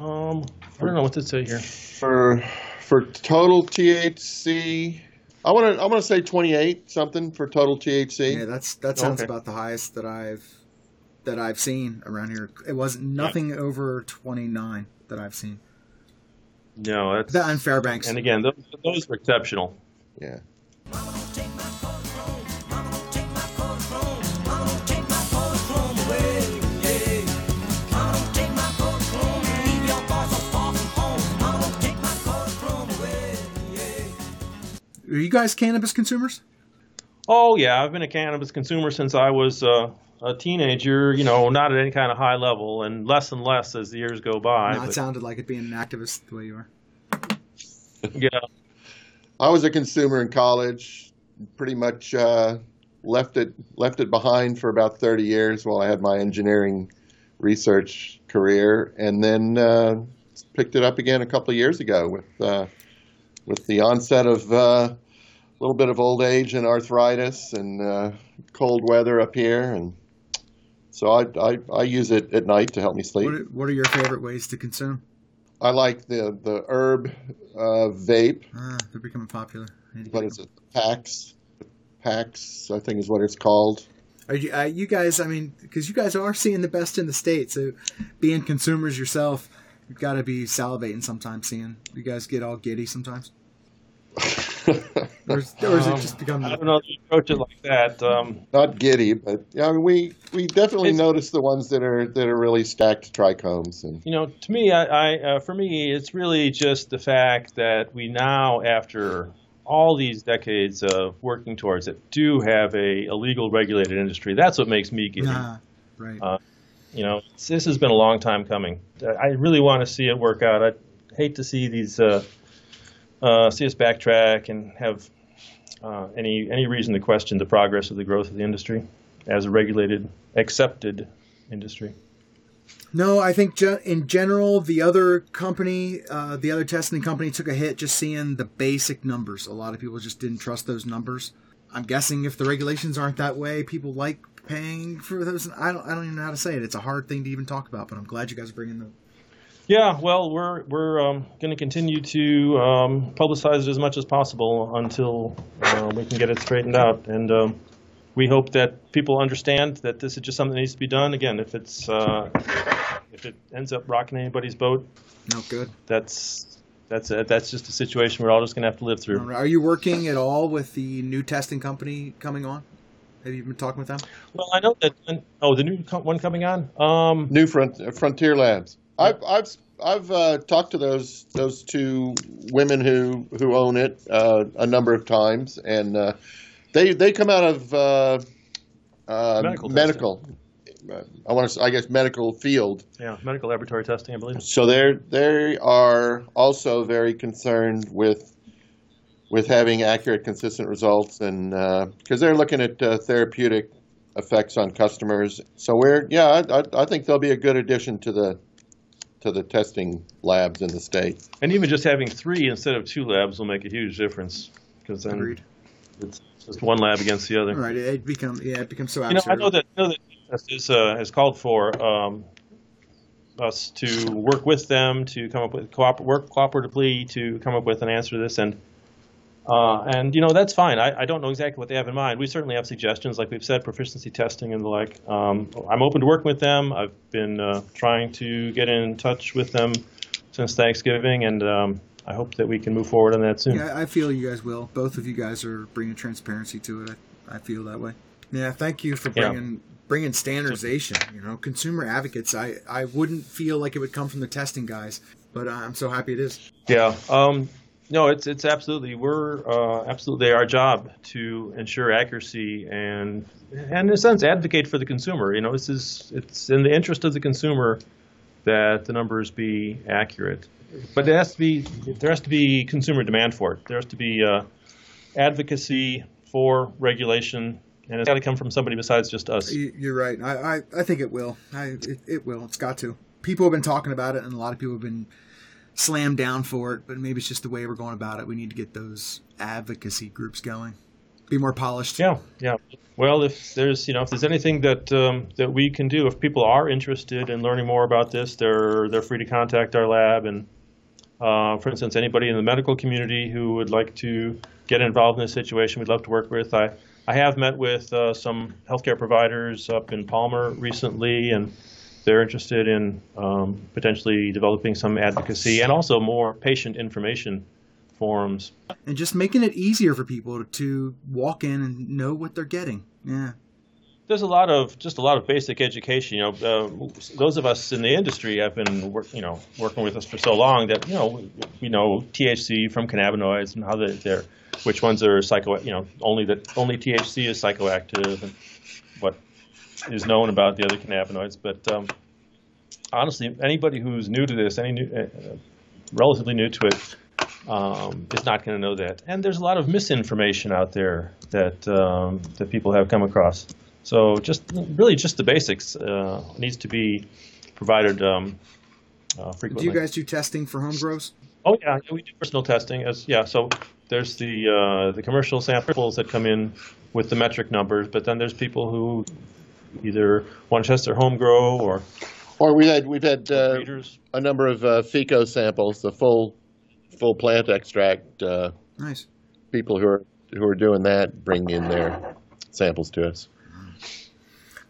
Um, 0.00 0.44
I 0.80 0.84
don't 0.84 0.94
know 0.94 1.02
what 1.02 1.12
to 1.12 1.22
say 1.22 1.44
here. 1.44 1.58
For 1.60 2.42
for 2.80 3.02
total 3.06 3.62
THC, 3.64 5.00
I 5.44 5.52
want 5.52 5.76
to 5.76 5.80
I 5.82 5.86
want 5.86 6.00
to 6.02 6.06
say 6.06 6.20
28 6.20 6.90
something 6.90 7.30
for 7.30 7.46
total 7.48 7.78
THC. 7.78 8.38
Yeah, 8.38 8.44
that's 8.46 8.74
that 8.76 8.98
sounds 8.98 9.20
Okay. 9.20 9.30
about 9.30 9.44
the 9.44 9.52
highest 9.52 9.94
that 9.94 10.04
I've 10.04 10.44
that 11.24 11.38
I've 11.38 11.60
seen 11.60 12.02
around 12.04 12.30
here. 12.30 12.50
It 12.66 12.72
wasn't 12.72 13.04
nothing 13.04 13.52
over 13.52 14.02
29 14.02 14.86
that 15.08 15.20
I've 15.20 15.34
seen. 15.36 15.60
No, 16.76 17.16
that's 17.16 17.32
That 17.32 17.50
and 17.50 17.60
Fairbanks. 17.60 18.08
and 18.08 18.18
again, 18.18 18.42
those, 18.42 18.54
those 18.84 19.10
are 19.10 19.14
exceptional. 19.14 19.76
Yeah. 20.20 20.38
Are 35.08 35.16
you 35.16 35.28
guys 35.28 35.54
cannabis 35.54 35.92
consumers? 35.92 36.40
Oh 37.28 37.56
yeah, 37.56 37.82
I've 37.82 37.92
been 37.92 38.02
a 38.02 38.08
cannabis 38.08 38.50
consumer 38.50 38.90
since 38.90 39.14
I 39.14 39.30
was 39.30 39.62
uh, 39.62 39.90
a 40.22 40.34
teenager. 40.34 41.12
You 41.12 41.24
know, 41.24 41.48
not 41.50 41.72
at 41.72 41.78
any 41.78 41.90
kind 41.90 42.10
of 42.10 42.18
high 42.18 42.34
level, 42.34 42.82
and 42.82 43.06
less 43.06 43.32
and 43.32 43.42
less 43.42 43.74
as 43.74 43.90
the 43.90 43.98
years 43.98 44.20
go 44.20 44.40
by. 44.40 44.72
no, 44.72 44.82
it 44.82 44.86
but, 44.86 44.94
sounded 44.94 45.22
like 45.22 45.38
it 45.38 45.46
being 45.46 45.60
an 45.60 45.70
activist 45.70 46.26
the 46.28 46.36
way 46.36 46.44
you 46.44 46.56
are. 46.56 46.68
yeah, 48.14 48.28
I 49.38 49.48
was 49.48 49.62
a 49.64 49.70
consumer 49.70 50.20
in 50.20 50.28
college. 50.28 51.12
Pretty 51.56 51.74
much 51.74 52.14
uh, 52.14 52.58
left 53.04 53.36
it 53.36 53.52
left 53.76 54.00
it 54.00 54.10
behind 54.10 54.58
for 54.58 54.68
about 54.68 54.98
30 54.98 55.22
years 55.22 55.64
while 55.64 55.80
I 55.80 55.88
had 55.88 56.00
my 56.00 56.18
engineering 56.18 56.90
research 57.38 58.20
career, 58.28 58.94
and 58.98 59.22
then 59.22 59.58
uh, 59.58 60.02
picked 60.54 60.74
it 60.74 60.82
up 60.82 60.98
again 60.98 61.22
a 61.22 61.26
couple 61.26 61.50
of 61.50 61.56
years 61.56 61.80
ago 61.80 62.08
with 62.08 62.40
uh, 62.40 62.66
with 63.46 63.66
the 63.66 63.80
onset 63.80 64.26
of 64.26 64.52
uh, 64.52 64.56
a 64.56 64.96
little 65.62 65.74
bit 65.74 65.88
of 65.88 66.00
old 66.00 66.22
age 66.22 66.54
and 66.54 66.66
arthritis 66.66 67.52
and 67.52 67.80
uh, 67.80 68.10
cold 68.52 68.82
weather 68.88 69.20
up 69.20 69.34
here, 69.34 69.72
and 69.72 69.94
so 70.90 71.10
I, 71.10 71.26
I 71.40 71.58
I 71.72 71.82
use 71.84 72.10
it 72.10 72.34
at 72.34 72.46
night 72.46 72.72
to 72.74 72.80
help 72.80 72.96
me 72.96 73.02
sleep. 73.02 73.26
What 73.26 73.34
are, 73.34 73.44
what 73.44 73.68
are 73.68 73.72
your 73.72 73.84
favorite 73.86 74.22
ways 74.22 74.46
to 74.48 74.56
consume? 74.56 75.02
I 75.60 75.70
like 75.70 76.06
the 76.06 76.36
the 76.42 76.64
herb 76.68 77.12
uh, 77.54 77.88
vape. 77.94 78.42
Ah, 78.56 78.76
they're 78.90 79.00
becoming 79.00 79.28
popular. 79.28 79.68
I 79.94 79.98
need 79.98 80.06
to 80.06 80.10
What 80.10 80.24
it? 80.24 80.48
PAX. 80.74 81.34
PAX, 82.02 82.68
I 82.72 82.80
think 82.80 82.98
is 82.98 83.08
what 83.08 83.20
it's 83.22 83.36
called. 83.36 83.86
Are 84.28 84.34
you, 84.34 84.52
uh, 84.52 84.62
you 84.62 84.86
guys? 84.88 85.20
I 85.20 85.26
mean, 85.26 85.52
because 85.60 85.88
you 85.88 85.94
guys 85.94 86.16
are 86.16 86.34
seeing 86.34 86.60
the 86.60 86.68
best 86.68 86.98
in 86.98 87.06
the 87.06 87.12
state. 87.12 87.52
So, 87.52 87.72
being 88.18 88.42
consumers 88.42 88.98
yourself, 88.98 89.48
you've 89.88 90.00
got 90.00 90.14
to 90.14 90.24
be 90.24 90.44
salivating 90.44 91.02
sometimes. 91.04 91.48
Seeing 91.48 91.76
you 91.94 92.02
guys 92.02 92.26
get 92.26 92.42
all 92.42 92.56
giddy 92.56 92.86
sometimes, 92.86 93.30
or 95.28 95.38
is, 95.38 95.54
or 95.62 95.78
is 95.78 95.86
it 95.86 95.92
Um, 95.92 96.00
just 96.00 96.18
become? 96.18 96.44
I 96.44 96.50
don't 96.50 96.64
know 96.64 96.76
if 96.76 96.88
you 96.88 96.96
approach 97.06 97.30
it 97.30 97.36
like 97.36 97.62
that. 97.62 98.02
Um, 98.02 98.40
Not 98.52 98.78
giddy, 98.78 99.12
but 99.14 99.44
yeah, 99.52 99.68
I 99.68 99.72
mean, 99.72 99.82
we 99.82 100.14
we 100.32 100.46
definitely 100.46 100.92
notice 100.92 101.30
the 101.30 101.40
ones 101.40 101.68
that 101.70 101.82
are 101.82 102.06
that 102.06 102.26
are 102.28 102.36
really 102.36 102.64
stacked 102.64 103.12
trichomes, 103.12 103.84
and 103.84 104.02
you 104.04 104.12
know, 104.12 104.26
to 104.26 104.52
me, 104.52 104.70
I, 104.72 104.84
I 104.84 105.18
uh, 105.18 105.40
for 105.40 105.54
me, 105.54 105.92
it's 105.92 106.14
really 106.14 106.50
just 106.50 106.90
the 106.90 106.98
fact 106.98 107.56
that 107.56 107.94
we 107.94 108.08
now, 108.08 108.62
after 108.62 109.30
all 109.64 109.96
these 109.96 110.22
decades 110.22 110.82
of 110.82 111.14
working 111.22 111.56
towards 111.56 111.86
it, 111.88 112.10
do 112.10 112.40
have 112.40 112.74
a, 112.74 113.06
a 113.06 113.14
legal 113.14 113.50
regulated 113.50 113.96
industry. 113.96 114.34
That's 114.34 114.58
what 114.58 114.66
makes 114.68 114.90
me 114.90 115.08
giddy. 115.08 115.26
Nah, 115.28 115.58
right. 115.98 116.18
Uh, 116.20 116.38
You 116.94 117.04
know, 117.04 117.22
this 117.48 117.64
has 117.64 117.78
been 117.78 117.90
a 117.90 117.94
long 117.94 118.20
time 118.20 118.44
coming. 118.44 118.80
I 119.02 119.28
really 119.28 119.60
want 119.60 119.80
to 119.80 119.86
see 119.86 120.08
it 120.08 120.18
work 120.18 120.42
out. 120.42 120.62
I 120.62 120.72
hate 121.16 121.36
to 121.36 121.44
see 121.44 121.68
these 121.68 121.98
uh, 121.98 122.22
uh, 123.22 123.50
see 123.50 123.66
us 123.66 123.74
backtrack 123.74 124.48
and 124.48 124.72
have 124.72 125.08
uh, 125.82 126.08
any 126.16 126.50
any 126.50 126.66
reason 126.66 126.94
to 126.94 127.00
question 127.00 127.38
the 127.38 127.46
progress 127.46 127.90
of 127.90 127.96
the 127.96 128.04
growth 128.04 128.28
of 128.28 128.34
the 128.34 128.42
industry 128.42 128.86
as 129.26 129.44
a 129.44 129.50
regulated, 129.50 130.08
accepted 130.36 131.06
industry. 131.50 131.94
No, 132.94 133.20
I 133.20 133.32
think 133.32 133.60
in 133.62 134.06
general, 134.06 134.60
the 134.60 134.82
other 134.82 135.20
company, 135.20 136.00
uh, 136.10 136.36
the 136.36 136.50
other 136.50 136.64
testing 136.64 137.00
company 137.00 137.30
took 137.30 137.48
a 137.48 137.54
hit 137.54 137.78
just 137.78 137.96
seeing 137.96 138.36
the 138.36 138.44
basic 138.44 139.04
numbers. 139.04 139.46
A 139.46 139.52
lot 139.52 139.72
of 139.72 139.80
people 139.80 139.98
just 139.98 140.20
didn't 140.20 140.38
trust 140.38 140.66
those 140.66 140.84
numbers. 140.84 141.32
I'm 141.72 141.84
guessing 141.84 142.24
if 142.24 142.36
the 142.36 142.44
regulations 142.44 142.98
aren't 142.98 143.16
that 143.16 143.36
way, 143.36 143.62
people 143.62 143.94
like 143.94 144.20
paying 144.46 145.00
for 145.00 145.24
those. 145.24 145.50
I 145.56 145.72
don't, 145.72 145.86
I 145.86 145.94
don't 145.94 146.04
even 146.04 146.16
know 146.16 146.24
how 146.24 146.30
to 146.30 146.36
say 146.36 146.54
it. 146.54 146.62
It's 146.62 146.74
a 146.74 146.80
hard 146.80 147.08
thing 147.08 147.24
to 147.24 147.30
even 147.30 147.46
talk 147.46 147.68
about, 147.68 147.88
but 147.88 147.96
I'm 147.96 148.04
glad 148.04 148.30
you 148.30 148.36
guys 148.36 148.50
are 148.50 148.54
bringing 148.54 148.78
the. 148.78 148.90
Yeah, 149.68 149.98
well, 150.00 150.30
we're 150.30 150.62
we're 150.64 151.00
um, 151.00 151.26
going 151.40 151.50
to 151.50 151.56
continue 151.56 152.00
to 152.00 152.58
um, 152.58 153.14
publicize 153.14 153.62
it 153.62 153.68
as 153.68 153.78
much 153.78 153.96
as 153.96 154.04
possible 154.04 154.76
until 154.76 155.36
uh, 155.62 155.90
we 155.94 156.04
can 156.04 156.18
get 156.18 156.30
it 156.30 156.40
straightened 156.40 156.74
out, 156.76 157.06
and 157.06 157.30
um, 157.30 157.60
we 158.14 158.26
hope 158.26 158.50
that 158.52 158.90
people 158.92 159.18
understand 159.20 159.78
that 159.78 160.00
this 160.00 160.16
is 160.16 160.22
just 160.22 160.36
something 160.36 160.54
that 160.54 160.60
needs 160.60 160.72
to 160.72 160.78
be 160.78 160.88
done. 160.88 161.14
Again, 161.14 161.38
if 161.38 161.54
it's 161.54 161.88
uh, 161.88 162.28
if 163.12 163.24
it 163.24 163.36
ends 163.54 163.72
up 163.72 163.88
rocking 163.88 164.18
anybody's 164.18 164.54
boat, 164.56 164.86
No 165.32 165.40
good. 165.48 165.70
that's 165.86 166.58
that's 166.88 167.10
a, 167.12 167.22
that's 167.24 167.50
just 167.50 167.68
a 167.68 167.72
situation 167.72 168.24
we're 168.24 168.32
all 168.32 168.40
just 168.42 168.54
going 168.56 168.64
to 168.64 168.68
have 168.68 168.78
to 168.78 168.84
live 168.84 169.00
through. 169.00 169.32
Are 169.32 169.46
you 169.46 169.60
working 169.60 170.08
at 170.08 170.16
all 170.16 170.48
with 170.48 170.74
the 170.74 171.02
new 171.02 171.22
testing 171.22 171.60
company 171.60 172.14
coming 172.18 172.44
on? 172.44 172.64
Have 173.24 173.32
you 173.32 173.44
been 173.44 173.54
talking 173.54 173.78
with 173.78 173.88
them? 173.88 174.00
Well, 174.34 174.50
I 174.52 174.58
know 174.58 174.76
that. 174.82 175.22
Oh, 175.40 175.54
the 175.54 175.62
new 175.62 175.84
co- 175.84 176.00
one 176.00 176.18
coming 176.18 176.42
on. 176.42 176.68
Um, 176.76 177.28
New 177.30 177.46
front, 177.46 177.94
Frontier 177.96 178.34
Labs. 178.36 178.76
I've 179.02 179.22
I've 179.24 179.56
I've 179.82 180.10
uh, 180.10 180.38
talked 180.38 180.72
to 180.72 180.78
those 180.78 181.24
those 181.34 181.62
two 181.62 182.14
women 182.52 182.80
who 182.80 183.26
who 183.38 183.54
own 183.54 183.76
it 183.76 184.00
uh, 184.10 184.44
a 184.56 184.66
number 184.66 184.94
of 184.94 185.04
times, 185.04 185.58
and 185.58 185.96
uh, 185.96 186.12
they 186.72 186.94
they 186.94 187.12
come 187.12 187.30
out 187.30 187.44
of 187.44 187.74
uh, 187.74 188.18
uh, 189.08 189.40
Medical 189.42 189.68
medical. 189.68 190.28
uh, 190.90 191.02
I 191.28 191.32
want 191.32 191.50
to 191.50 191.62
I 191.62 191.70
guess 191.70 191.88
medical 191.90 192.32
field. 192.32 192.84
yeah, 193.00 193.16
medical 193.22 193.48
laboratory 193.48 193.84
testing, 193.84 194.14
I 194.14 194.18
believe. 194.18 194.42
So 194.42 194.66
they're 194.66 194.94
they 194.94 195.58
are 195.58 196.24
also 196.34 196.84
very 196.84 197.14
concerned 197.14 197.88
with 197.90 198.28
with 199.30 199.46
having 199.46 199.82
accurate, 199.82 200.24
consistent 200.24 200.68
results, 200.68 201.20
and 201.20 201.50
because 201.98 202.20
they're 202.20 202.36
looking 202.36 202.60
at 202.60 202.82
uh, 202.82 202.98
therapeutic 202.98 203.70
effects 204.16 204.56
on 204.56 204.70
customers. 204.70 205.40
So 205.56 205.74
we're 205.74 206.06
yeah, 206.10 206.26
I, 206.26 206.58
I, 206.58 206.82
I 206.82 206.84
think 206.84 207.06
they'll 207.06 207.18
be 207.18 207.30
a 207.30 207.36
good 207.36 207.56
addition 207.56 207.98
to 208.00 208.12
the 208.12 208.38
to 209.22 209.32
the 209.32 209.42
testing 209.42 210.04
labs 210.22 210.62
in 210.62 210.68
the 210.68 210.80
state. 210.80 211.28
And 211.40 211.52
even 211.52 211.68
just 211.68 211.84
having 211.84 212.08
three 212.08 212.48
instead 212.48 212.74
of 212.74 212.84
two 212.84 213.04
labs 213.04 213.38
will 213.38 213.46
make 213.46 213.64
a 213.64 213.68
huge 213.68 213.96
difference 213.96 214.50
because 214.80 215.04
then 215.04 215.14
Agreed. 215.14 215.40
it's 216.00 216.20
just 216.44 216.60
one 216.60 216.78
lab 216.78 217.00
against 217.00 217.28
the 217.28 217.40
other. 217.40 217.54
Right. 217.54 217.76
It, 217.76 217.94
it 217.94 218.04
become 218.04 218.40
yeah, 218.42 218.60
it 218.60 218.68
becomes 218.68 218.92
so 218.92 219.06
You 219.06 219.14
know, 219.14 219.22
I 219.26 219.34
know 219.36 219.50
that 219.50 219.64
I 219.76 219.80
know 219.80 219.88
that 219.88 219.98
DHS 220.30 220.52
is 220.52 220.70
uh, 220.70 220.96
has 220.96 221.10
called 221.10 221.38
for 221.38 221.80
um, 221.82 222.24
us 223.38 223.70
to 223.70 224.10
work 224.10 224.44
with 224.44 224.68
them 224.68 225.04
to 225.06 225.28
come 225.28 225.42
up 225.42 225.54
with 225.54 225.70
cooper- 225.70 226.02
work 226.02 226.28
cooperatively 226.28 227.08
to 227.10 227.38
come 227.38 227.54
up 227.54 227.64
with 227.64 227.82
an 227.82 227.88
answer 227.88 228.16
to 228.16 228.22
this, 228.22 228.38
and 228.38 228.60
uh, 229.46 229.82
and 229.82 230.14
you 230.14 230.20
know 230.20 230.32
that's 230.32 230.52
fine. 230.52 230.78
I, 230.78 231.00
I 231.00 231.04
don't 231.04 231.20
know 231.20 231.30
exactly 231.30 231.58
what 231.60 231.68
they 231.68 231.74
have 231.74 231.88
in 231.88 231.94
mind. 231.94 232.18
We 232.20 232.26
certainly 232.26 232.54
have 232.54 232.66
suggestions, 232.66 233.18
like 233.18 233.30
we've 233.30 233.44
said, 233.44 233.64
proficiency 233.64 234.10
testing 234.10 234.52
and 234.54 234.62
the 234.64 234.68
like. 234.68 235.06
Um, 235.08 235.50
I'm 235.68 235.82
open 235.82 236.00
to 236.00 236.06
working 236.06 236.26
with 236.26 236.40
them. 236.40 236.72
I've 236.72 236.92
been 237.10 237.40
uh, 237.40 237.62
trying 237.74 238.12
to 238.12 238.52
get 238.52 238.68
in 238.68 238.96
touch 238.96 239.34
with 239.34 239.52
them 239.52 239.72
since 240.32 240.54
Thanksgiving, 240.54 241.24
and 241.24 241.42
um, 241.42 241.80
I 242.06 242.14
hope 242.14 242.34
that 242.36 242.46
we 242.46 242.58
can 242.58 242.72
move 242.72 242.86
forward 242.88 243.14
on 243.14 243.20
that 243.22 243.40
soon. 243.40 243.56
Yeah, 243.56 243.76
I 243.78 243.86
feel 243.86 244.10
you 244.12 244.28
guys 244.30 244.42
will. 244.44 244.70
Both 244.74 244.96
of 244.96 245.06
you 245.06 245.14
guys 245.14 245.44
are 245.44 245.66
bringing 245.74 245.94
transparency 245.94 246.58
to 246.60 246.84
it. 246.84 246.90
I, 247.28 247.36
I 247.36 247.38
feel 247.38 247.64
that 247.64 247.80
way. 247.80 247.92
Yeah, 248.30 248.52
thank 248.52 248.82
you 248.84 248.96
for 248.96 249.10
Yeah. 249.10 249.30
bringing 249.30 249.60
bringing 249.88 250.12
standardization. 250.12 250.96
You 251.14 251.20
know, 251.20 251.36
consumer 251.36 251.84
advocates. 251.86 252.34
I 252.34 252.54
I 252.68 252.86
wouldn't 252.86 253.24
feel 253.26 253.58
like 253.58 253.76
it 253.76 253.80
would 253.80 253.92
come 253.92 254.08
from 254.08 254.20
the 254.20 254.26
testing 254.26 254.64
guys, 254.66 255.00
but 255.34 255.48
I'm 255.48 255.74
so 255.74 255.90
happy 255.90 256.14
it 256.14 256.20
is. 256.20 256.50
Yeah. 256.68 256.94
Um, 257.10 257.48
no, 257.92 258.08
it's 258.08 258.26
it's 258.26 258.44
absolutely 258.44 258.94
we're 258.94 259.46
uh, 259.46 259.84
absolutely 259.86 260.32
our 260.32 260.46
job 260.46 260.90
to 261.14 261.54
ensure 261.56 261.92
accuracy 261.92 262.66
and 262.68 263.24
and 263.52 263.88
in 263.88 263.90
a 263.90 263.96
sense 263.96 264.22
advocate 264.24 264.66
for 264.66 264.78
the 264.78 264.86
consumer. 264.86 265.34
You 265.34 265.42
know, 265.42 265.52
this 265.52 265.68
is 265.68 266.10
it's 266.14 266.48
in 266.50 266.62
the 266.62 266.74
interest 266.74 267.04
of 267.04 267.12
the 267.12 267.20
consumer 267.20 267.78
that 268.44 268.86
the 268.86 268.92
numbers 268.92 269.30
be 269.30 269.78
accurate, 269.88 270.48
but 270.94 271.04
there 271.06 271.16
has 271.18 271.32
to 271.32 271.38
be 271.38 271.60
there 272.00 272.10
has 272.10 272.20
to 272.22 272.30
be 272.30 272.64
consumer 272.64 273.02
demand 273.04 273.34
for 273.34 273.52
it. 273.52 273.64
There 273.66 273.76
has 273.76 273.84
to 273.86 273.96
be 273.96 274.24
uh, 274.24 274.42
advocacy 275.16 276.04
for 276.30 276.72
regulation, 276.78 277.60
and 277.90 278.00
it's 278.00 278.08
got 278.08 278.14
to 278.14 278.20
come 278.20 278.36
from 278.36 278.50
somebody 278.50 278.74
besides 278.76 279.10
just 279.10 279.28
us. 279.28 279.52
You- 279.52 279.72
You're 279.76 279.94
right. 279.94 280.18
I, 280.22 280.56
I, 280.56 280.62
I 280.78 280.82
think 280.82 281.00
it 281.00 281.10
will. 281.12 281.36
I 281.52 281.76
it, 281.82 282.00
it 282.06 282.26
will. 282.26 282.44
It's 282.44 282.56
got 282.56 282.78
to. 282.78 282.96
People 283.20 283.44
have 283.46 283.52
been 283.52 283.62
talking 283.62 283.92
about 283.92 284.16
it, 284.16 284.24
and 284.24 284.32
a 284.32 284.36
lot 284.36 284.52
of 284.52 284.58
people 284.58 284.74
have 284.74 284.82
been 284.82 285.06
slammed 285.74 286.16
down 286.16 286.42
for 286.42 286.74
it. 286.74 286.82
But 286.86 286.98
maybe 286.98 287.18
it's 287.18 287.28
just 287.28 287.42
the 287.42 287.48
way 287.48 287.66
we're 287.66 287.74
going 287.74 287.94
about 287.94 288.20
it. 288.20 288.26
We 288.26 288.34
need 288.34 288.50
to 288.50 288.56
get 288.56 288.74
those 288.74 289.20
advocacy 289.38 290.08
groups 290.08 290.40
going. 290.40 290.74
be 291.28 291.38
more 291.38 291.52
polished. 291.52 291.98
Yeah, 291.98 292.18
yeah. 292.40 292.56
Well, 292.96 293.22
if 293.22 293.54
there's 293.54 293.88
you 293.88 293.94
know 293.94 294.02
if 294.02 294.10
there's 294.10 294.24
anything 294.24 294.60
that 294.62 294.92
um, 294.92 295.28
that 295.36 295.52
we 295.52 295.70
can 295.70 295.88
do, 295.88 296.06
if 296.06 296.20
people 296.20 296.44
are 296.44 296.68
interested 296.68 297.30
in 297.30 297.42
learning 297.42 297.66
more 297.66 297.84
about 297.84 298.10
this, 298.10 298.36
they're 298.36 298.88
they're 298.88 299.02
free 299.02 299.18
to 299.18 299.24
contact 299.24 299.74
our 299.74 299.86
lab. 299.86 300.26
And 300.26 300.46
uh, 301.20 301.56
for 301.58 301.70
instance, 301.70 301.96
anybody 301.96 302.28
in 302.28 302.36
the 302.36 302.42
medical 302.42 302.76
community 302.76 303.30
who 303.30 303.54
would 303.54 303.70
like 303.70 303.94
to 303.96 304.38
get 304.66 304.80
involved 304.80 305.18
in 305.18 305.24
this 305.24 305.32
situation, 305.32 305.80
we'd 305.80 305.88
love 305.88 306.02
to 306.02 306.10
work 306.10 306.30
with. 306.30 306.52
I 306.52 306.70
I 307.08 307.14
have 307.14 307.36
met 307.36 307.56
with 307.56 307.92
uh, 307.92 308.14
some 308.14 308.54
healthcare 308.68 308.96
providers 308.96 309.68
up 309.68 309.92
in 309.92 310.06
Palmer 310.06 310.50
recently, 310.50 311.30
and 311.30 311.52
they're 312.04 312.22
interested 312.22 312.68
in 312.68 313.00
um, 313.16 313.60
potentially 313.74 314.32
developing 314.32 314.74
some 314.74 314.98
advocacy 314.98 315.60
and 315.60 315.70
also 315.70 316.00
more 316.00 316.34
patient 316.34 316.76
information 316.76 317.44
forums. 317.98 318.52
And 318.86 318.96
just 318.96 319.14
making 319.14 319.44
it 319.44 319.54
easier 319.54 319.94
for 319.94 320.04
people 320.04 320.44
to 320.44 320.94
walk 321.10 321.44
in 321.44 321.62
and 321.62 321.90
know 321.90 322.14
what 322.14 322.34
they're 322.34 322.44
getting. 322.44 322.84
Yeah. 323.04 323.32
there's 324.08 324.22
a 324.22 324.26
lot 324.26 324.50
of 324.50 324.78
just 324.78 324.98
a 324.98 325.02
lot 325.02 325.18
of 325.18 325.26
basic 325.26 325.60
education. 325.60 326.18
You 326.18 326.24
know, 326.24 326.30
uh, 326.30 326.88
those 327.16 327.36
of 327.36 327.46
us 327.46 327.72
in 327.72 327.82
the 327.82 327.94
industry 327.94 328.38
have 328.38 328.54
been 328.54 328.92
work, 328.92 329.12
you 329.14 329.22
know 329.22 329.40
working 329.58 329.84
with 329.84 329.96
us 329.96 330.04
for 330.04 330.18
so 330.18 330.34
long 330.34 330.66
that 330.68 330.88
you 330.88 330.94
know 330.94 331.22
we 331.60 331.68
know 331.68 332.04
THC 332.12 332.70
from 332.70 332.88
cannabinoids 332.88 333.54
and 333.54 333.64
how 333.64 333.76
they, 333.76 333.92
they're 333.92 334.24
which 334.64 334.82
ones 334.82 335.02
are 335.02 335.22
psycho 335.22 335.58
you 335.60 335.70
know 335.70 335.86
only 336.00 336.24
that 336.24 336.56
only 336.56 336.76
THC 336.76 337.28
is 337.28 337.40
psychoactive 337.40 338.22
and 338.22 338.34
what 339.00 339.14
is 339.90 340.06
known 340.06 340.28
about 340.28 340.56
the 340.56 340.64
other 340.64 340.76
cannabinoids. 340.76 341.36
But 341.40 341.70
um, 341.70 341.88
honestly, 342.92 343.34
anybody 343.42 343.80
who's 343.80 344.08
new 344.08 344.26
to 344.26 344.34
this, 344.34 344.58
any 344.58 344.72
new, 344.72 344.94
uh, 344.94 345.36
relatively 345.92 346.34
new 346.34 346.48
to 346.48 346.66
it, 346.66 346.96
um, 347.48 348.06
is 348.14 348.24
not 348.24 348.44
going 348.44 348.56
to 348.56 348.60
know 348.60 348.76
that. 348.76 349.02
And 349.06 349.22
there's 349.22 349.38
a 349.38 349.42
lot 349.42 349.56
of 349.56 349.68
misinformation 349.68 350.52
out 350.52 350.72
there 350.72 351.12
that 351.30 351.66
um, 351.68 352.20
that 352.38 352.50
people 352.50 352.72
have 352.72 352.88
come 352.88 353.02
across. 353.02 353.46
So 353.82 354.16
just 354.16 354.42
really 354.54 354.94
just 354.94 355.16
the 355.16 355.24
basics 355.24 355.74
uh, 355.74 356.22
needs 356.38 356.56
to 356.58 356.68
be 356.68 357.04
provided 357.56 358.00
um, 358.02 358.38
uh, 359.18 359.32
Do 359.32 359.64
you 359.64 359.72
guys 359.72 359.90
do 359.90 360.04
testing 360.04 360.46
for 360.46 360.60
home 360.60 360.76
grows? 360.76 361.12
Oh 361.44 361.56
yeah, 361.60 361.78
yeah, 361.84 361.92
we 361.92 362.02
do 362.02 362.12
personal 362.18 362.42
testing 362.42 362.84
as 362.84 363.06
yeah. 363.08 363.24
So 363.24 363.48
there's 363.88 364.16
the 364.16 364.48
uh, 364.48 364.92
the 364.92 365.02
commercial 365.02 365.40
samples 365.40 365.96
that 365.96 366.08
come 366.08 366.26
in 366.26 366.52
with 366.92 367.10
the 367.10 367.16
metric 367.16 367.50
numbers, 367.50 367.88
but 367.88 368.04
then 368.04 368.18
there's 368.18 368.32
people 368.32 368.70
who 368.70 369.04
either 369.82 370.24
want 370.50 370.64
to 370.64 370.72
test 370.72 370.84
their 370.84 370.94
home 370.94 371.16
grow 371.16 371.58
or 371.58 371.82
Or 372.38 372.54
we 372.56 372.66
had 372.66 372.86
we've 372.86 373.02
had 373.02 373.30
uh, 373.30 373.60
a 374.14 374.20
number 374.20 374.46
of 374.46 374.64
uh, 374.64 374.82
FECO 374.82 375.26
samples, 375.26 375.82
the 375.82 375.92
full 375.92 376.34
full 376.98 377.14
plant 377.14 377.48
extract. 377.48 378.22
Uh, 378.22 378.50
Nice. 378.78 379.06
people 379.52 379.78
who 379.78 379.86
are 379.86 380.04
who 380.32 380.44
are 380.44 380.54
doing 380.54 380.82
that 380.82 381.24
bring 381.24 381.50
in 381.50 381.68
their 381.68 382.16
samples 382.50 382.90
to 382.92 383.06
us. 383.06 383.28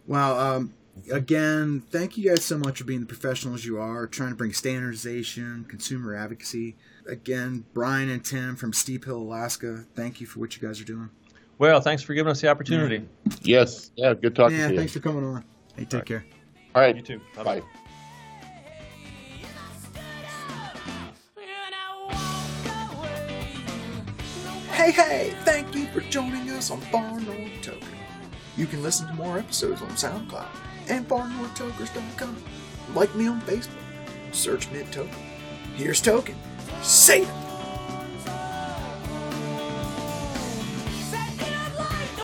Well, 0.05 0.37
um, 0.37 0.73
again, 1.11 1.81
thank 1.89 2.17
you 2.17 2.29
guys 2.29 2.43
so 2.43 2.57
much 2.57 2.79
for 2.79 2.83
being 2.83 2.99
the 2.99 3.05
professionals 3.05 3.63
you 3.63 3.79
are, 3.79 4.05
trying 4.05 4.29
to 4.29 4.35
bring 4.35 4.51
standardization, 4.53 5.65
consumer 5.69 6.15
advocacy. 6.15 6.75
Again, 7.07 7.65
Brian 7.73 8.09
and 8.09 8.23
Tim 8.23 8.55
from 8.55 8.73
Steep 8.73 9.05
Hill, 9.05 9.17
Alaska, 9.17 9.85
thank 9.95 10.19
you 10.21 10.27
for 10.27 10.39
what 10.39 10.55
you 10.55 10.67
guys 10.67 10.81
are 10.81 10.85
doing. 10.85 11.09
Well, 11.59 11.79
thanks 11.81 12.03
for 12.03 12.13
giving 12.13 12.31
us 12.31 12.41
the 12.41 12.47
opportunity. 12.49 13.07
Yes, 13.41 13.91
yeah, 13.95 14.13
good 14.13 14.35
talking 14.35 14.57
yeah, 14.57 14.67
to 14.67 14.73
you. 14.73 14.79
thanks 14.79 14.93
for 14.93 14.99
coming 14.99 15.23
on. 15.23 15.43
Hey, 15.77 15.85
take 15.85 16.05
care. 16.05 16.25
All 16.75 16.81
right, 16.81 16.95
You 16.95 17.01
too. 17.01 17.21
bye 17.35 17.43
bye 17.43 17.61
Hey, 24.71 24.91
hey, 24.91 25.33
thank 25.43 25.73
you 25.75 25.85
for 25.87 26.01
joining 26.01 26.49
us 26.49 26.69
on 26.71 26.81
Far 26.81 27.19
North 27.19 27.61
Tokers. 27.61 27.83
You 28.57 28.65
can 28.65 28.83
listen 28.83 29.07
to 29.07 29.13
more 29.13 29.37
episodes 29.39 29.81
on 29.81 29.89
SoundCloud 29.89 30.47
and 30.89 31.07
farnorthtokers.com. 31.07 32.35
Like 32.93 33.13
me 33.15 33.27
on 33.27 33.39
Facebook. 33.41 33.69
Search 34.31 34.69
Mid 34.71 34.91
Token. 34.91 35.13
Here's 35.75 36.01
Token. 36.01 36.35
Say 36.81 37.21
it. 37.21 37.42